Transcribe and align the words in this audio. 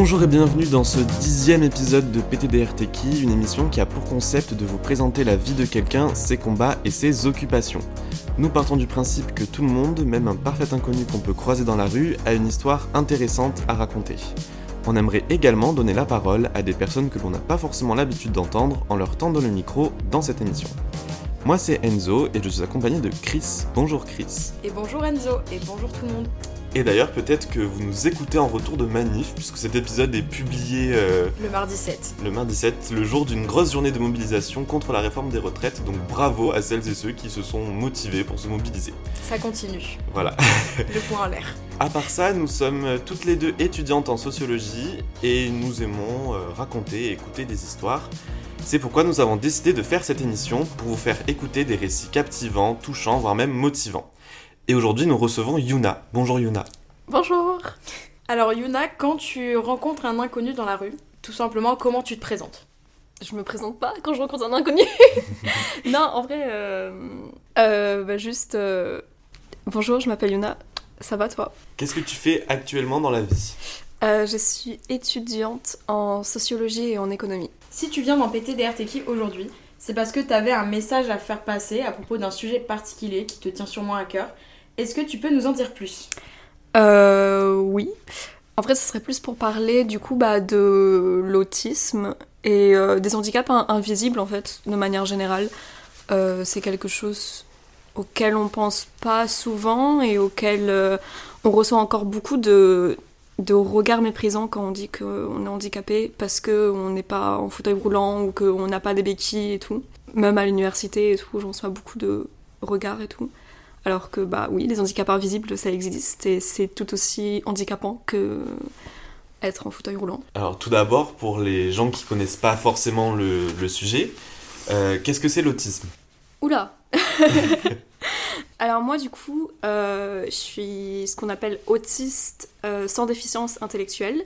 Bonjour 0.00 0.22
et 0.22 0.26
bienvenue 0.26 0.64
dans 0.64 0.82
ce 0.82 0.98
dixième 0.98 1.62
épisode 1.62 2.10
de 2.10 2.22
PTDRTK, 2.22 3.20
une 3.22 3.32
émission 3.32 3.68
qui 3.68 3.82
a 3.82 3.86
pour 3.86 4.02
concept 4.04 4.54
de 4.54 4.64
vous 4.64 4.78
présenter 4.78 5.24
la 5.24 5.36
vie 5.36 5.52
de 5.52 5.66
quelqu'un, 5.66 6.14
ses 6.14 6.38
combats 6.38 6.78
et 6.86 6.90
ses 6.90 7.26
occupations. 7.26 7.80
Nous 8.38 8.48
partons 8.48 8.78
du 8.78 8.86
principe 8.86 9.34
que 9.34 9.44
tout 9.44 9.60
le 9.60 9.68
monde, 9.68 10.02
même 10.06 10.26
un 10.26 10.36
parfait 10.36 10.72
inconnu 10.72 11.04
qu'on 11.04 11.18
peut 11.18 11.34
croiser 11.34 11.64
dans 11.64 11.76
la 11.76 11.84
rue, 11.84 12.16
a 12.24 12.32
une 12.32 12.46
histoire 12.46 12.88
intéressante 12.94 13.60
à 13.68 13.74
raconter. 13.74 14.16
On 14.86 14.96
aimerait 14.96 15.24
également 15.28 15.74
donner 15.74 15.92
la 15.92 16.06
parole 16.06 16.48
à 16.54 16.62
des 16.62 16.72
personnes 16.72 17.10
que 17.10 17.18
l'on 17.18 17.28
n'a 17.28 17.38
pas 17.38 17.58
forcément 17.58 17.94
l'habitude 17.94 18.32
d'entendre 18.32 18.86
en 18.88 18.96
leur 18.96 19.18
tendant 19.18 19.42
le 19.42 19.48
micro 19.48 19.92
dans 20.10 20.22
cette 20.22 20.40
émission. 20.40 20.70
Moi 21.44 21.58
c'est 21.58 21.78
Enzo 21.84 22.28
et 22.32 22.42
je 22.42 22.48
suis 22.48 22.62
accompagné 22.62 23.00
de 23.00 23.10
Chris. 23.20 23.66
Bonjour 23.74 24.06
Chris. 24.06 24.52
Et 24.64 24.70
bonjour 24.70 25.04
Enzo, 25.04 25.40
et 25.52 25.60
bonjour 25.66 25.92
tout 25.92 26.06
le 26.06 26.12
monde. 26.14 26.28
Et 26.76 26.84
d'ailleurs 26.84 27.10
peut-être 27.10 27.50
que 27.50 27.58
vous 27.58 27.82
nous 27.82 28.06
écoutez 28.06 28.38
en 28.38 28.46
retour 28.46 28.76
de 28.76 28.84
manif, 28.84 29.34
puisque 29.34 29.56
cet 29.56 29.74
épisode 29.74 30.14
est 30.14 30.22
publié 30.22 30.92
euh, 30.94 31.28
Le 31.42 31.50
mardi 31.50 31.76
7. 31.76 32.14
le 32.22 32.30
mardi 32.30 32.54
7, 32.54 32.92
le 32.92 33.02
jour 33.02 33.26
d'une 33.26 33.44
grosse 33.44 33.72
journée 33.72 33.90
de 33.90 33.98
mobilisation 33.98 34.64
contre 34.64 34.92
la 34.92 35.00
réforme 35.00 35.30
des 35.30 35.38
retraites, 35.38 35.84
donc 35.84 35.96
bravo 36.08 36.52
à 36.52 36.62
celles 36.62 36.86
et 36.88 36.94
ceux 36.94 37.10
qui 37.10 37.28
se 37.28 37.42
sont 37.42 37.64
motivés 37.64 38.22
pour 38.22 38.38
se 38.38 38.46
mobiliser. 38.46 38.94
Ça 39.28 39.36
continue. 39.38 39.98
Voilà. 40.14 40.36
Le 40.78 41.00
point 41.08 41.24
en 41.24 41.28
l'air. 41.28 41.56
À 41.80 41.88
part 41.90 42.08
ça, 42.08 42.32
nous 42.32 42.46
sommes 42.46 43.00
toutes 43.04 43.24
les 43.24 43.34
deux 43.34 43.52
étudiantes 43.58 44.08
en 44.08 44.16
sociologie 44.16 44.98
et 45.24 45.50
nous 45.50 45.82
aimons 45.82 46.34
euh, 46.34 46.50
raconter 46.56 47.06
et 47.06 47.12
écouter 47.12 47.46
des 47.46 47.64
histoires. 47.64 48.08
C'est 48.64 48.78
pourquoi 48.78 49.02
nous 49.02 49.20
avons 49.20 49.34
décidé 49.34 49.72
de 49.72 49.82
faire 49.82 50.04
cette 50.04 50.20
émission 50.20 50.66
pour 50.76 50.88
vous 50.88 50.96
faire 50.96 51.16
écouter 51.26 51.64
des 51.64 51.74
récits 51.74 52.10
captivants, 52.12 52.74
touchants, 52.76 53.18
voire 53.18 53.34
même 53.34 53.50
motivants. 53.50 54.12
Et 54.70 54.74
aujourd'hui, 54.76 55.04
nous 55.04 55.18
recevons 55.18 55.58
Yuna. 55.58 56.00
Bonjour 56.12 56.38
Yuna. 56.38 56.64
Bonjour. 57.08 57.58
Alors 58.28 58.52
Yuna, 58.52 58.86
quand 58.86 59.16
tu 59.16 59.56
rencontres 59.56 60.06
un 60.06 60.20
inconnu 60.20 60.52
dans 60.52 60.64
la 60.64 60.76
rue, 60.76 60.92
tout 61.22 61.32
simplement, 61.32 61.74
comment 61.74 62.04
tu 62.04 62.14
te 62.14 62.20
présentes? 62.20 62.68
Je 63.20 63.34
me 63.34 63.42
présente 63.42 63.80
pas 63.80 63.94
quand 64.04 64.14
je 64.14 64.20
rencontre 64.20 64.44
un 64.44 64.52
inconnu. 64.52 64.82
non, 65.86 65.98
en 65.98 66.22
vrai, 66.22 66.44
euh, 66.46 66.92
euh, 67.58 68.04
bah, 68.04 68.16
juste 68.16 68.54
euh, 68.54 69.00
bonjour, 69.66 69.98
je 69.98 70.08
m'appelle 70.08 70.30
Yuna. 70.30 70.56
Ça 71.00 71.16
va 71.16 71.28
toi? 71.28 71.52
Qu'est-ce 71.76 71.96
que 71.96 71.98
tu 71.98 72.14
fais 72.14 72.44
actuellement 72.48 73.00
dans 73.00 73.10
la 73.10 73.22
vie? 73.22 73.54
Euh, 74.04 74.24
Je 74.24 74.36
suis 74.36 74.78
étudiante 74.88 75.78
en 75.88 76.22
sociologie 76.22 76.90
et 76.92 76.98
en 76.98 77.10
économie. 77.10 77.50
Si 77.70 77.90
tu 77.90 78.02
viens 78.02 78.16
dans 78.16 78.28
PTDRTK 78.28 79.08
aujourd'hui, 79.08 79.50
c'est 79.80 79.94
parce 79.94 80.12
que 80.12 80.20
tu 80.20 80.32
avais 80.32 80.52
un 80.52 80.64
message 80.64 81.10
à 81.10 81.18
faire 81.18 81.42
passer 81.42 81.80
à 81.80 81.90
propos 81.90 82.18
d'un 82.18 82.30
sujet 82.30 82.60
particulier 82.60 83.26
qui 83.26 83.40
te 83.40 83.48
tient 83.48 83.66
sûrement 83.66 83.96
à 83.96 84.04
cœur. 84.04 84.28
Est-ce 84.80 84.94
que 84.94 85.02
tu 85.02 85.18
peux 85.18 85.30
nous 85.30 85.46
en 85.46 85.52
dire 85.52 85.74
plus? 85.74 86.08
Euh, 86.76 87.54
oui. 87.56 87.90
En 88.56 88.62
vrai, 88.62 88.74
ce 88.74 88.88
serait 88.88 89.00
plus 89.00 89.20
pour 89.20 89.36
parler 89.36 89.84
du 89.84 89.98
coup 89.98 90.16
bah, 90.16 90.40
de 90.40 91.22
l'autisme 91.26 92.14
et 92.44 92.74
euh, 92.74 92.98
des 92.98 93.14
handicaps 93.14 93.50
in- 93.50 93.66
invisibles 93.68 94.18
en 94.18 94.26
fait, 94.26 94.60
de 94.66 94.76
manière 94.76 95.04
générale. 95.04 95.50
Euh, 96.10 96.44
c'est 96.44 96.60
quelque 96.62 96.88
chose 96.88 97.44
auquel 97.94 98.36
on 98.36 98.48
pense 98.48 98.86
pas 99.02 99.28
souvent 99.28 100.00
et 100.00 100.16
auquel 100.16 100.98
on 101.44 101.50
reçoit 101.50 101.78
encore 101.78 102.04
beaucoup 102.06 102.38
de, 102.38 102.96
de 103.38 103.52
regards 103.52 104.00
méprisants 104.00 104.48
quand 104.48 104.68
on 104.68 104.70
dit 104.70 104.88
qu'on 104.88 105.44
est 105.44 105.48
handicapé 105.48 106.12
parce 106.16 106.40
qu'on 106.40 106.90
n'est 106.90 107.02
pas 107.02 107.36
en 107.36 107.50
fauteuil 107.50 107.74
roulant 107.74 108.22
ou 108.22 108.32
qu'on 108.32 108.66
n'a 108.66 108.80
pas 108.80 108.94
des 108.94 109.02
béquilles 109.02 109.52
et 109.54 109.58
tout. 109.58 109.82
Même 110.14 110.38
à 110.38 110.46
l'université 110.46 111.12
et 111.12 111.16
tout, 111.16 111.38
j'en 111.40 111.48
reçois 111.48 111.68
beaucoup 111.68 111.98
de 111.98 112.26
regards 112.62 113.00
et 113.02 113.08
tout. 113.08 113.30
Alors 113.84 114.10
que, 114.10 114.20
bah 114.20 114.48
oui, 114.50 114.66
les 114.66 114.80
handicaps 114.80 115.08
invisibles, 115.08 115.56
ça 115.56 115.70
existe 115.70 116.26
et 116.26 116.40
c'est 116.40 116.68
tout 116.68 116.92
aussi 116.92 117.42
handicapant 117.46 118.02
que 118.06 118.40
être 119.42 119.66
en 119.66 119.70
fauteuil 119.70 119.96
roulant. 119.96 120.22
Alors 120.34 120.58
tout 120.58 120.70
d'abord, 120.70 121.14
pour 121.14 121.40
les 121.40 121.72
gens 121.72 121.90
qui 121.90 122.04
connaissent 122.04 122.36
pas 122.36 122.56
forcément 122.56 123.14
le, 123.14 123.46
le 123.52 123.68
sujet, 123.68 124.12
euh, 124.70 124.98
qu'est-ce 125.02 125.20
que 125.20 125.28
c'est 125.28 125.42
l'autisme? 125.42 125.88
Oula 126.40 126.74
Alors 128.58 128.82
moi, 128.82 128.98
du 128.98 129.08
coup, 129.08 129.50
euh, 129.64 130.24
je 130.26 130.30
suis 130.30 131.04
ce 131.06 131.16
qu'on 131.16 131.30
appelle 131.30 131.58
autiste 131.66 132.50
euh, 132.64 132.86
sans 132.88 133.06
déficience 133.06 133.60
intellectuelle. 133.62 134.24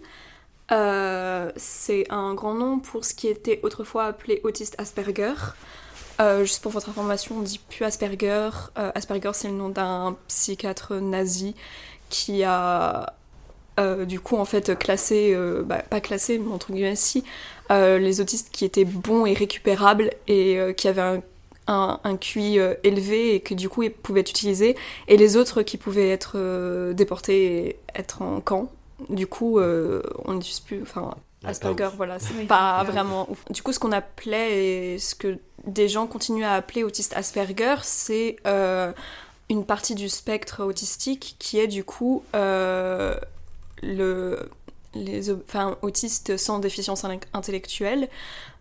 C'est 1.56 2.06
un 2.10 2.34
grand 2.34 2.54
nom 2.54 2.80
pour 2.80 3.04
ce 3.04 3.14
qui 3.14 3.28
était 3.28 3.60
autrefois 3.62 4.06
appelé 4.06 4.40
autiste 4.42 4.74
Asperger. 4.78 5.34
Euh, 6.20 6.44
juste 6.44 6.62
pour 6.62 6.72
votre 6.72 6.88
information, 6.88 7.36
on 7.38 7.42
dit 7.42 7.60
plus 7.68 7.84
Asperger. 7.84 8.50
Euh, 8.78 8.92
Asperger, 8.94 9.30
c'est 9.32 9.48
le 9.48 9.54
nom 9.54 9.68
d'un 9.68 10.16
psychiatre 10.28 10.94
nazi 10.94 11.54
qui 12.08 12.44
a 12.44 13.14
euh, 13.80 14.04
du 14.04 14.20
coup 14.20 14.36
en 14.36 14.44
fait 14.44 14.78
classé, 14.78 15.36
bah, 15.64 15.82
pas 15.82 16.00
classé, 16.00 16.38
mais 16.38 16.52
entre 16.52 16.72
guillemets 16.72 16.96
si, 16.96 17.24
les 17.70 18.20
autistes 18.20 18.50
qui 18.52 18.64
étaient 18.64 18.84
bons 18.84 19.26
et 19.26 19.34
récupérables 19.34 20.10
et 20.28 20.58
qui 20.76 20.88
avaient 20.88 21.00
un 21.00 21.22
un, 21.66 22.18
QI 22.18 22.58
élevé 22.82 23.34
et 23.34 23.40
que 23.40 23.54
du 23.54 23.70
coup 23.70 23.84
ils 23.84 23.90
pouvaient 23.90 24.20
être 24.20 24.30
utilisés, 24.30 24.76
et 25.08 25.16
les 25.16 25.38
autres 25.38 25.62
qui 25.62 25.78
pouvaient 25.78 26.10
être 26.10 26.92
déportés 26.92 27.46
et 27.46 27.76
être 27.94 28.20
en 28.20 28.40
camp. 28.40 28.70
Du 29.08 29.26
coup, 29.26 29.58
on 29.60 30.34
dit 30.34 30.62
plus. 30.64 30.82
Enfin, 30.82 31.14
Asperger, 31.46 31.88
voilà, 31.96 32.18
c'est 32.18 32.34
Oui, 32.34 32.44
pas 32.46 32.82
c'est 32.84 32.92
vraiment 32.92 33.30
ouf. 33.30 33.44
Du 33.50 33.62
coup, 33.62 33.72
ce 33.72 33.78
qu'on 33.78 33.92
appelait 33.92 34.94
et 34.94 34.98
ce 34.98 35.14
que 35.14 35.38
des 35.66 35.88
gens 35.88 36.06
continuent 36.06 36.44
à 36.44 36.54
appeler 36.54 36.84
autiste 36.84 37.14
Asperger, 37.16 37.76
c'est 37.82 38.36
euh, 38.46 38.92
une 39.50 39.64
partie 39.64 39.94
du 39.94 40.08
spectre 40.08 40.64
autistique 40.64 41.36
qui 41.38 41.58
est 41.58 41.66
du 41.68 41.84
coup 41.84 42.22
euh, 42.34 43.14
le 43.82 44.48
les 44.94 45.32
enfin, 45.32 45.76
autistes 45.82 46.36
sans 46.36 46.58
déficience 46.60 47.04
in- 47.04 47.18
intellectuelle. 47.32 48.08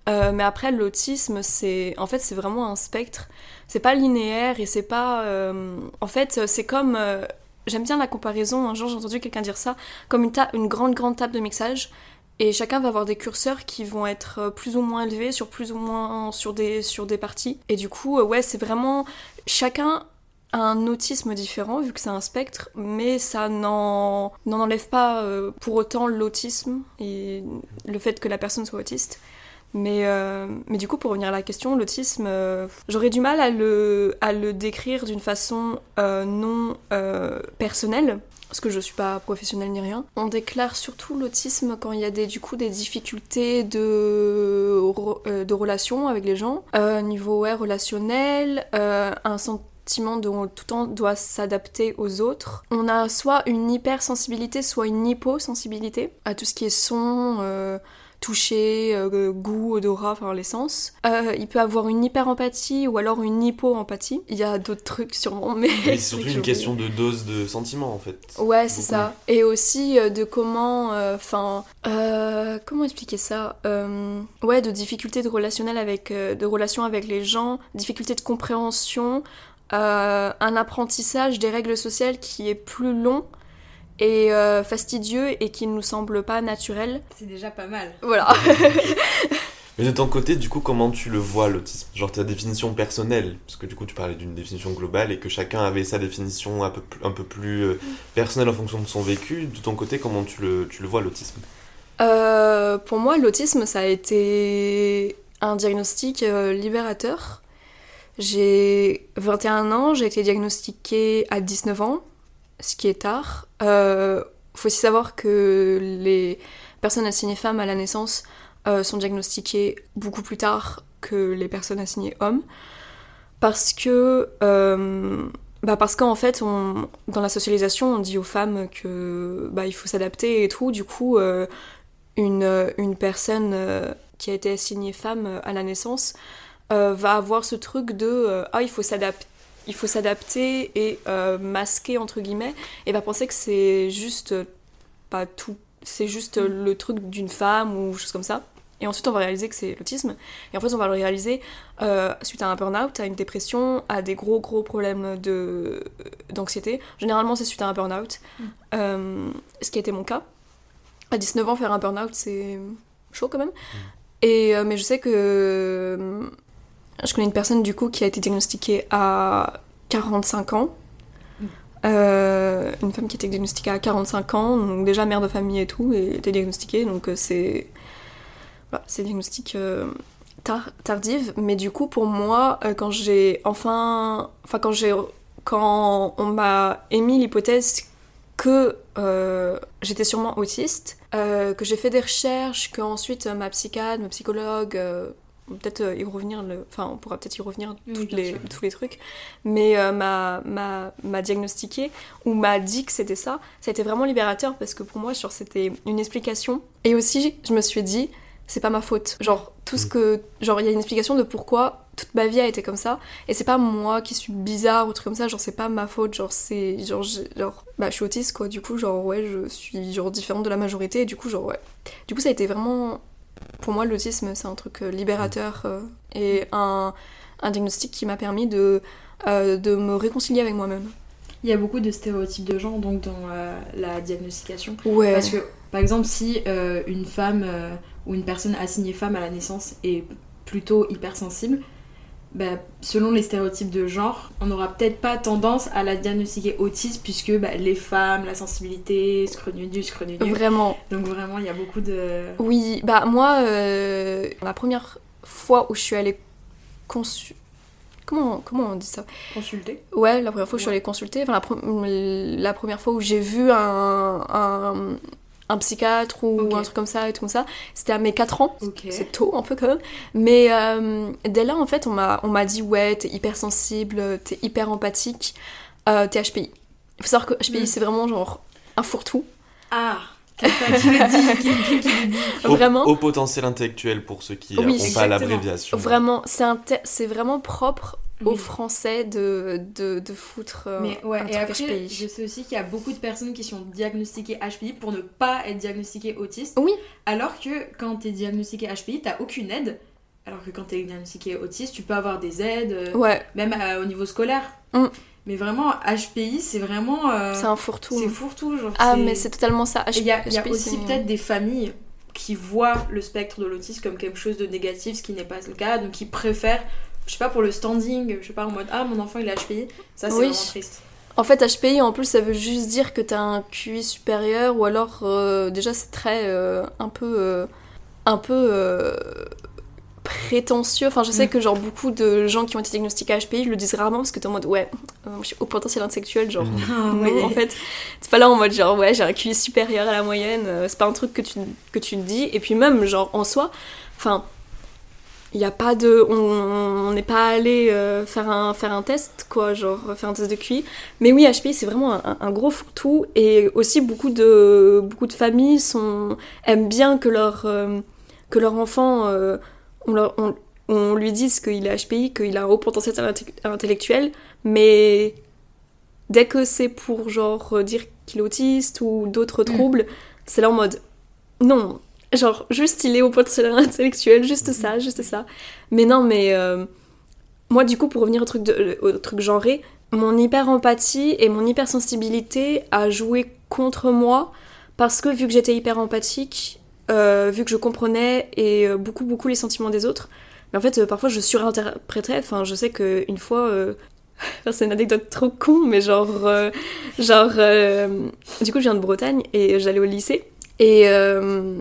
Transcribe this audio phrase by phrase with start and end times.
[0.09, 3.29] Euh, mais après, l'autisme, c'est en fait, c'est vraiment un spectre.
[3.67, 5.23] C'est pas linéaire et c'est pas.
[5.23, 6.95] euh, En fait, c'est comme.
[6.97, 7.25] euh,
[7.65, 8.67] J'aime bien la comparaison.
[8.67, 9.77] Un jour, j'ai entendu quelqu'un dire ça
[10.09, 11.89] comme une, ta- une grande, grande table de mixage.
[12.39, 15.47] Et chacun va avoir des curseurs qui vont être euh, plus ou moins élevés sur
[15.47, 17.59] plus ou moins sur des, sur des parties.
[17.69, 19.05] Et du coup, euh, ouais, c'est vraiment.
[19.45, 20.03] Chacun
[20.51, 25.51] a un autisme différent vu que c'est un spectre, mais ça n'en enlève pas euh,
[25.61, 27.43] pour autant l'autisme et
[27.85, 29.19] le fait que la personne soit autiste.
[29.75, 30.05] Mais,
[30.67, 32.29] mais du coup, pour revenir à la question, l'autisme,
[32.87, 36.77] j'aurais du mal à le, à le décrire d'une façon non
[37.57, 38.19] personnelle,
[38.53, 40.05] parce que je suis pas professionnelle ni rien.
[40.15, 45.43] On déclare surtout l'autisme quand il y a des, du coup des difficultés de, euh,
[45.43, 50.85] de relations avec les gens, euh, niveau relationnel, euh, un sentiment de tout le temps
[50.85, 52.63] doit s'adapter aux autres.
[52.69, 57.39] On a soit une hypersensibilité, soit une hyposensibilité à tout ce qui est son,
[58.23, 60.93] toucher, euh, goût, odorat, enfin les sens.
[61.05, 64.21] Euh, il peut avoir une hyper-empathie ou alors une hypo-empathie.
[64.29, 65.67] Il y a d'autres trucs sûrement, mais...
[65.67, 68.17] Oui, c'est surtout une question de dose de sentiments en fait.
[68.39, 69.13] Ouais, c'est ça.
[69.27, 71.65] Et aussi euh, de comment, enfin,
[72.65, 73.59] comment expliquer ça
[74.41, 79.23] Ouais, de difficultés de relationnel avec, de relations avec les gens, difficultés de compréhension,
[79.71, 83.25] un apprentissage des règles sociales qui est plus long
[83.99, 87.01] et euh, fastidieux et qui ne nous semble pas naturel.
[87.17, 87.91] C'est déjà pas mal.
[88.01, 88.27] Voilà.
[89.79, 91.87] Mais de ton côté, du coup, comment tu le vois l'autisme?
[91.95, 95.29] Genre ta définition personnelle Parce que du coup, tu parlais d'une définition globale et que
[95.29, 97.79] chacun avait sa définition un peu, plus- un peu plus euh,
[98.13, 99.45] personnelle en fonction de son vécu.
[99.45, 101.41] De ton côté, comment tu le, tu le vois l'autisme?
[102.01, 107.41] Euh, pour moi, l'autisme, ça a été un diagnostic euh, libérateur.
[108.19, 112.03] J'ai 21 ans, j'ai été diagnostiquée à 19 ans,
[112.63, 113.47] ce qui est tard.
[113.61, 114.23] Euh,
[114.55, 116.39] faut aussi savoir que les
[116.81, 118.23] personnes assignées femmes à la naissance
[118.67, 122.41] euh, sont diagnostiquées beaucoup plus tard que les personnes assignées hommes.
[123.39, 124.29] Parce que.
[124.41, 125.27] euh,
[125.63, 129.87] bah parce qu'en fait, dans la socialisation, on dit aux femmes que bah, il faut
[129.87, 130.71] s'adapter et tout.
[130.73, 131.47] Du coup, euh,
[132.17, 136.13] une, une personne euh, qui a été assignée femme à la naissance
[136.69, 139.27] va avoir ce truc de ah il faut s'adapter
[139.67, 142.53] il faut s'adapter et euh, masquer entre guillemets
[142.85, 144.45] et va penser que c'est juste euh,
[145.09, 145.57] pas tout.
[145.83, 148.43] C'est juste euh, le truc d'une femme ou chose comme ça.
[148.81, 150.15] Et ensuite on va réaliser que c'est l'autisme.
[150.53, 151.39] Et en fait on va le réaliser
[151.81, 155.83] euh, suite à un burn-out à une dépression à des gros gros problèmes de
[156.33, 156.81] d'anxiété.
[156.97, 158.19] Généralement c'est suite à un burn-out.
[158.73, 159.29] Euh,
[159.61, 160.23] ce qui a été mon cas.
[161.11, 162.59] À 19 ans faire un burn-out c'est
[163.13, 163.51] chaud quand même.
[164.21, 166.29] Et euh, mais je sais que euh,
[167.05, 169.53] je connais une personne du coup qui a été diagnostiquée à
[169.89, 170.69] 45 ans.
[171.85, 175.59] Euh, une femme qui a été diagnostiquée à 45 ans, donc déjà mère de famille
[175.59, 177.67] et tout, et était diagnostiquée, donc euh, c'est.
[178.71, 179.91] Voilà, c'est diagnostic euh,
[180.43, 184.29] tar- tardive, mais du coup pour moi, euh, quand j'ai enfin.
[184.45, 184.93] Enfin, quand j'ai.
[185.43, 187.83] Quand on m'a émis l'hypothèse
[188.37, 194.07] que euh, j'étais sûrement autiste, euh, que j'ai fait des recherches, qu'ensuite ma psychiatre, ma
[194.07, 195.09] psychologue, euh,
[195.47, 196.65] peut-être euh, y revenir, le...
[196.69, 198.99] enfin on pourra peut-être y revenir Oui, les, tous les trucs,
[199.43, 201.91] mais euh, m'a, m'a, m'a diagnostiqué
[202.25, 205.13] ou m'a dit que c'était ça, ça a été vraiment libérateur parce que pour moi
[205.13, 206.61] genre, c'était une explication.
[206.83, 208.09] Et aussi je me suis dit,
[208.47, 209.17] c'est pas ma faute.
[209.21, 210.21] Genre tout ce que...
[210.41, 212.99] Genre il y a une explication de pourquoi toute ma vie a été comme ça.
[213.27, 215.27] Et c'est pas moi qui suis bizarre ou truc comme ça.
[215.27, 216.13] Genre c'est pas ma faute.
[216.15, 218.47] Genre c'est genre j'ai- genre bah je suis autiste quoi.
[218.47, 221.01] Du coup genre ouais je suis genre différente de la majorité.
[221.01, 221.59] Et du coup genre ouais.
[222.07, 222.99] Du coup ça a été vraiment
[223.61, 225.81] pour moi l'autisme c'est un truc euh, libérateur euh,
[226.13, 226.93] et un,
[227.41, 228.81] un diagnostic qui m'a permis de
[229.27, 230.89] euh, de me réconcilier avec moi-même.
[231.43, 233.27] Il y a beaucoup de stéréotypes de genre donc dans
[233.75, 234.77] la diagnostication.
[234.85, 235.13] ouais.
[235.13, 236.41] Parce que, par exemple, si
[236.87, 237.45] une femme
[238.05, 240.05] ou une personne assignée femme à la naissance est
[240.45, 241.59] plutôt hypersensible,
[242.35, 247.03] bah, selon les stéréotypes de genre, on n'aura peut-être pas tendance à la diagnostiquer autiste
[247.03, 250.31] puisque bah, les femmes, la sensibilité, scronudu, scronudu.
[250.31, 252.25] vraiment Donc vraiment, il y a beaucoup de...
[252.39, 256.17] Oui, bah moi, euh, la première fois où je suis allée
[256.87, 257.35] consu...
[258.05, 259.05] Comment, comment on dit ça?
[259.33, 259.81] Consulter.
[259.93, 262.91] Ouais, la première fois où je suis allée consulter, enfin la, pre- la première fois
[262.91, 264.97] où j'ai vu un, un,
[265.49, 268.41] un psychiatre ou un truc comme ça et tout comme ça, c'était à mes 4
[268.41, 268.55] ans.
[268.89, 269.79] C'est tôt un peu quand même.
[270.13, 274.39] Mais euh, dès là, en fait, on m'a on m'a dit ouais, t'es hypersensible, t'es
[274.41, 275.35] hyper empathique,
[275.89, 276.51] euh, t'es HPI.
[276.99, 277.65] Il faut savoir que HPI, Mm.
[277.65, 278.41] c'est vraiment genre
[278.77, 279.25] un fourre-tout.
[279.71, 279.97] Ah
[280.37, 282.17] Quelqu'un qui le dit, quelqu'un qui le dit.
[282.45, 285.77] Au, Vraiment au potentiel intellectuel pour ceux qui n'ont Oui, pas l'abréviation.
[285.77, 287.97] Vraiment, c'est un te- c'est vraiment propre
[288.31, 288.35] aux.
[288.35, 291.89] Français de, de, de foutre euh, Mais ouais, un et truc après, HPI.
[291.89, 295.01] je sais aussi qu'il y a beaucoup de personnes qui sont diagnostiquées HPI pour ne
[295.01, 296.57] pas être diagnostiquées autistes.
[296.61, 296.71] Oui.
[297.05, 299.79] Alors que quand t'es diagnostiqué HPI, t'as aucune aide.
[300.25, 303.81] Alors que quand t'es diagnostiqué autiste, tu peux avoir des aides, euh, Ouais, même euh,
[303.81, 304.43] au niveau scolaire.
[304.73, 304.85] Mm.
[305.25, 307.09] Mais vraiment, HPI, c'est vraiment.
[307.11, 307.97] euh, c'est un fourre-tout.
[307.99, 308.57] c'est fourre-tout.
[308.57, 309.85] Genre, Ah, mais c'est totalement ça.
[309.95, 311.73] Il y a, y aussi peut-être des familles
[312.13, 315.39] qui voient le spectre de l'autisme comme quelque chose de négatif, ce qui n'est pas
[315.47, 316.63] le cas, donc qui préfèrent,
[317.07, 319.29] je sais pas, pour le standing, je sais pas, en mode Ah, mon enfant il
[319.29, 320.27] a HPI, ça c'est Oui.
[320.27, 320.81] vraiment triste.
[321.15, 324.65] En fait, HPI, en plus, ça veut juste dire que t'as un QI supérieur, ou
[324.65, 326.21] alors, euh, déjà, c'est très.
[326.25, 327.15] euh, un peu.
[327.19, 327.45] euh,
[328.05, 328.33] un peu.
[328.51, 328.95] euh,
[330.03, 330.87] prétentieux.
[330.87, 331.29] Enfin, je sais Mm.
[331.29, 334.11] que, genre, beaucoup de gens qui ont été diagnostiqués HPI, je le disent rarement parce
[334.11, 334.69] que t'es en mode, ouais,
[335.07, 336.43] euh, je suis au potentiel intellectuel, genre.
[336.45, 336.59] Mhm.
[336.69, 337.23] Ah, Non, ouais.
[337.23, 337.55] en fait,
[338.01, 340.77] c'est pas là en mode genre ouais j'ai un QI supérieur à la moyenne, c'est
[340.77, 341.39] pas un truc que tu,
[341.71, 343.49] que tu dis, et puis même genre en soi,
[343.97, 344.25] enfin,
[345.33, 346.05] il y a pas de.
[346.09, 350.29] On n'est pas allé euh, faire, un, faire un test, quoi, genre faire un test
[350.29, 350.63] de QI,
[350.99, 355.13] mais oui, HPI c'est vraiment un, un gros fourre-tout, et aussi beaucoup de, beaucoup de
[355.13, 357.79] familles sont, aiment bien que leur, euh,
[358.29, 359.37] que leur enfant, euh,
[359.87, 360.35] on, leur, on,
[360.69, 364.11] on lui dise qu'il est HPI, qu'il a un haut potentiel inte- intellectuel,
[364.43, 365.15] mais
[366.09, 369.85] dès que c'est pour genre dire qu'il est autiste ou d'autres troubles,
[370.25, 370.79] c'est là en mode
[371.41, 371.79] non,
[372.13, 375.25] genre juste il est au potentiel intellectuel, juste ça, juste ça.
[375.71, 376.65] Mais non, mais euh,
[377.49, 381.29] moi du coup pour revenir au truc de, au truc genré, mon hyper empathie et
[381.29, 384.31] mon hypersensibilité a joué contre moi
[384.77, 386.59] parce que vu que j'étais hyper empathique,
[386.91, 390.09] euh, vu que je comprenais et euh, beaucoup beaucoup les sentiments des autres,
[390.51, 392.17] mais en fait euh, parfois je surinterprétais.
[392.17, 393.49] Enfin, je sais que une fois.
[394.51, 396.51] c'est une anecdote trop con, mais genre, euh,
[396.99, 398.09] genre, euh,
[398.41, 400.25] du coup, je viens de Bretagne et j'allais au lycée
[400.59, 401.57] et euh,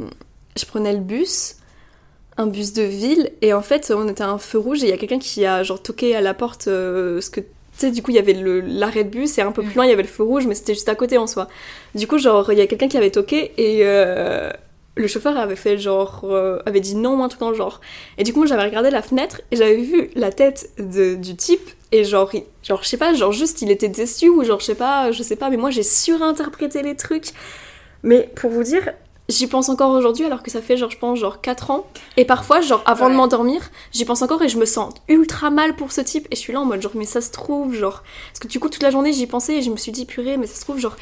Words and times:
je 0.57 0.65
prenais 0.67 0.93
le 0.93 0.99
bus, 1.01 1.57
un 2.37 2.47
bus 2.47 2.73
de 2.73 2.83
ville, 2.83 3.31
et 3.43 3.53
en 3.53 3.63
fait, 3.63 3.93
on 3.95 4.09
était 4.09 4.23
à 4.23 4.31
un 4.31 4.39
feu 4.39 4.59
rouge 4.59 4.83
et 4.83 4.87
il 4.87 4.91
y 4.91 4.93
a 4.93 4.97
quelqu'un 4.99 5.19
qui 5.19 5.45
a 5.47 5.63
genre 5.63 5.83
toqué 5.83 6.15
à 6.17 6.21
la 6.21 6.35
porte, 6.35 6.69
euh, 6.69 7.21
ce 7.21 7.31
que 7.31 7.41
tu 7.41 7.47
sais, 7.79 7.91
du 7.91 8.03
coup, 8.03 8.11
il 8.11 8.15
y 8.17 8.19
avait 8.19 8.35
le- 8.35 8.61
l'arrêt 8.61 9.05
de 9.05 9.09
bus 9.09 9.39
et 9.39 9.43
un 9.43 9.51
peu 9.53 9.63
plus 9.63 9.73
Mm. 9.73 9.77
loin, 9.77 9.85
il 9.87 9.91
y 9.91 9.93
avait 9.93 10.03
le 10.03 10.09
feu 10.09 10.23
rouge, 10.23 10.47
mais 10.47 10.55
c'était 10.55 10.75
juste 10.75 10.89
à 10.91 10.95
côté 10.95 11.17
en 11.19 11.27
soi. 11.27 11.49
Du 11.95 12.07
coup, 12.07 12.19
genre, 12.19 12.53
il 12.53 12.59
y 12.59 12.63
a 12.63 12.67
quelqu'un 12.67 12.89
qui 12.89 12.97
avait 12.99 13.11
toqué 13.11 13.53
et, 13.57 13.81
euh, 13.83 14.51
le 14.95 15.07
chauffeur 15.07 15.39
avait 15.39 15.57
fait 15.57 15.79
genre 15.79 16.21
euh, 16.25 16.59
avait 16.67 16.81
dit 16.81 16.97
non 16.97 17.25
un 17.25 17.29
truc 17.29 17.41
dans 17.41 17.49
le 17.49 17.57
genre 17.57 17.81
et 18.19 18.25
du 18.25 18.35
coup 18.35 18.41
moi 18.41 18.47
j'avais 18.47 18.65
regardé 18.65 18.91
la 18.91 19.01
fenêtre 19.01 19.41
et 19.51 19.57
j'avais 19.57 19.79
vu 19.79 20.11
la 20.17 20.31
tête 20.31 20.69
de, 20.79 21.15
du 21.15 21.35
type 21.35 21.71
et 21.93 22.05
genre 22.05 22.29
il- 22.35 22.43
genre 22.63 22.83
je 22.83 22.89
sais 22.91 22.99
pas 22.99 23.15
genre 23.15 23.33
juste 23.33 23.63
il 23.63 23.71
était 23.71 23.89
déçu 23.89 24.29
ou 24.29 24.45
genre 24.45 24.61
je 24.61 24.67
sais 24.67 24.75
pas 24.75 25.11
je 25.11 25.23
sais 25.23 25.37
pas 25.37 25.49
mais 25.49 25.57
moi 25.57 25.71
j'ai 25.71 25.83
surinterprété 25.83 26.83
les 26.83 26.95
trucs 26.95 27.29
mais 28.03 28.29
pour 28.37 28.51
vous 28.51 28.65
dire 28.65 28.93
j'y 29.33 29.47
pense 29.47 29.69
encore 29.69 29.91
aujourd'hui 29.91 30.25
alors 30.27 30.43
que 30.43 30.51
ça 30.51 30.61
fait 30.63 30.77
genre 30.77 30.91
je 30.91 30.99
pense 30.99 31.19
genre 31.19 31.41
4 31.41 31.71
ans 31.71 31.87
et 32.17 32.25
parfois 32.25 32.61
genre 32.61 32.83
avant 32.87 33.09
de 33.09 33.15
m'endormir 33.15 33.63
j'y 33.93 34.05
pense 34.05 34.23
encore 34.23 34.43
et 34.43 34.49
je 34.49 34.59
me 34.59 34.65
sens 34.67 34.93
ultra 35.09 35.51
mal 35.51 35.75
pour 35.75 35.91
ce 35.93 36.01
type 36.03 36.29
et 36.31 36.37
je 36.37 36.41
suis 36.41 36.53
là 36.53 36.61
en 36.61 36.65
mode 36.67 36.83
genre 36.83 36.93
mais 36.95 37.05
ça 37.07 37.21
se 37.21 37.31
trouve 37.31 37.75
genre 37.75 38.03
parce 38.29 38.39
que 38.41 38.49
du 38.49 38.61
coup 38.61 38.69
toute 38.69 38.83
la 38.83 38.91
journée 38.91 39.13
j'y 39.13 39.27
pensais 39.27 39.57
et 39.57 39.63
je 39.63 39.71
me 39.71 39.77
suis 39.77 39.93
dit 39.93 40.05
purée 40.05 40.37
mais 40.37 40.47
ça 40.47 40.55
se 40.57 40.61
trouve 40.61 40.79
genre 40.79 40.97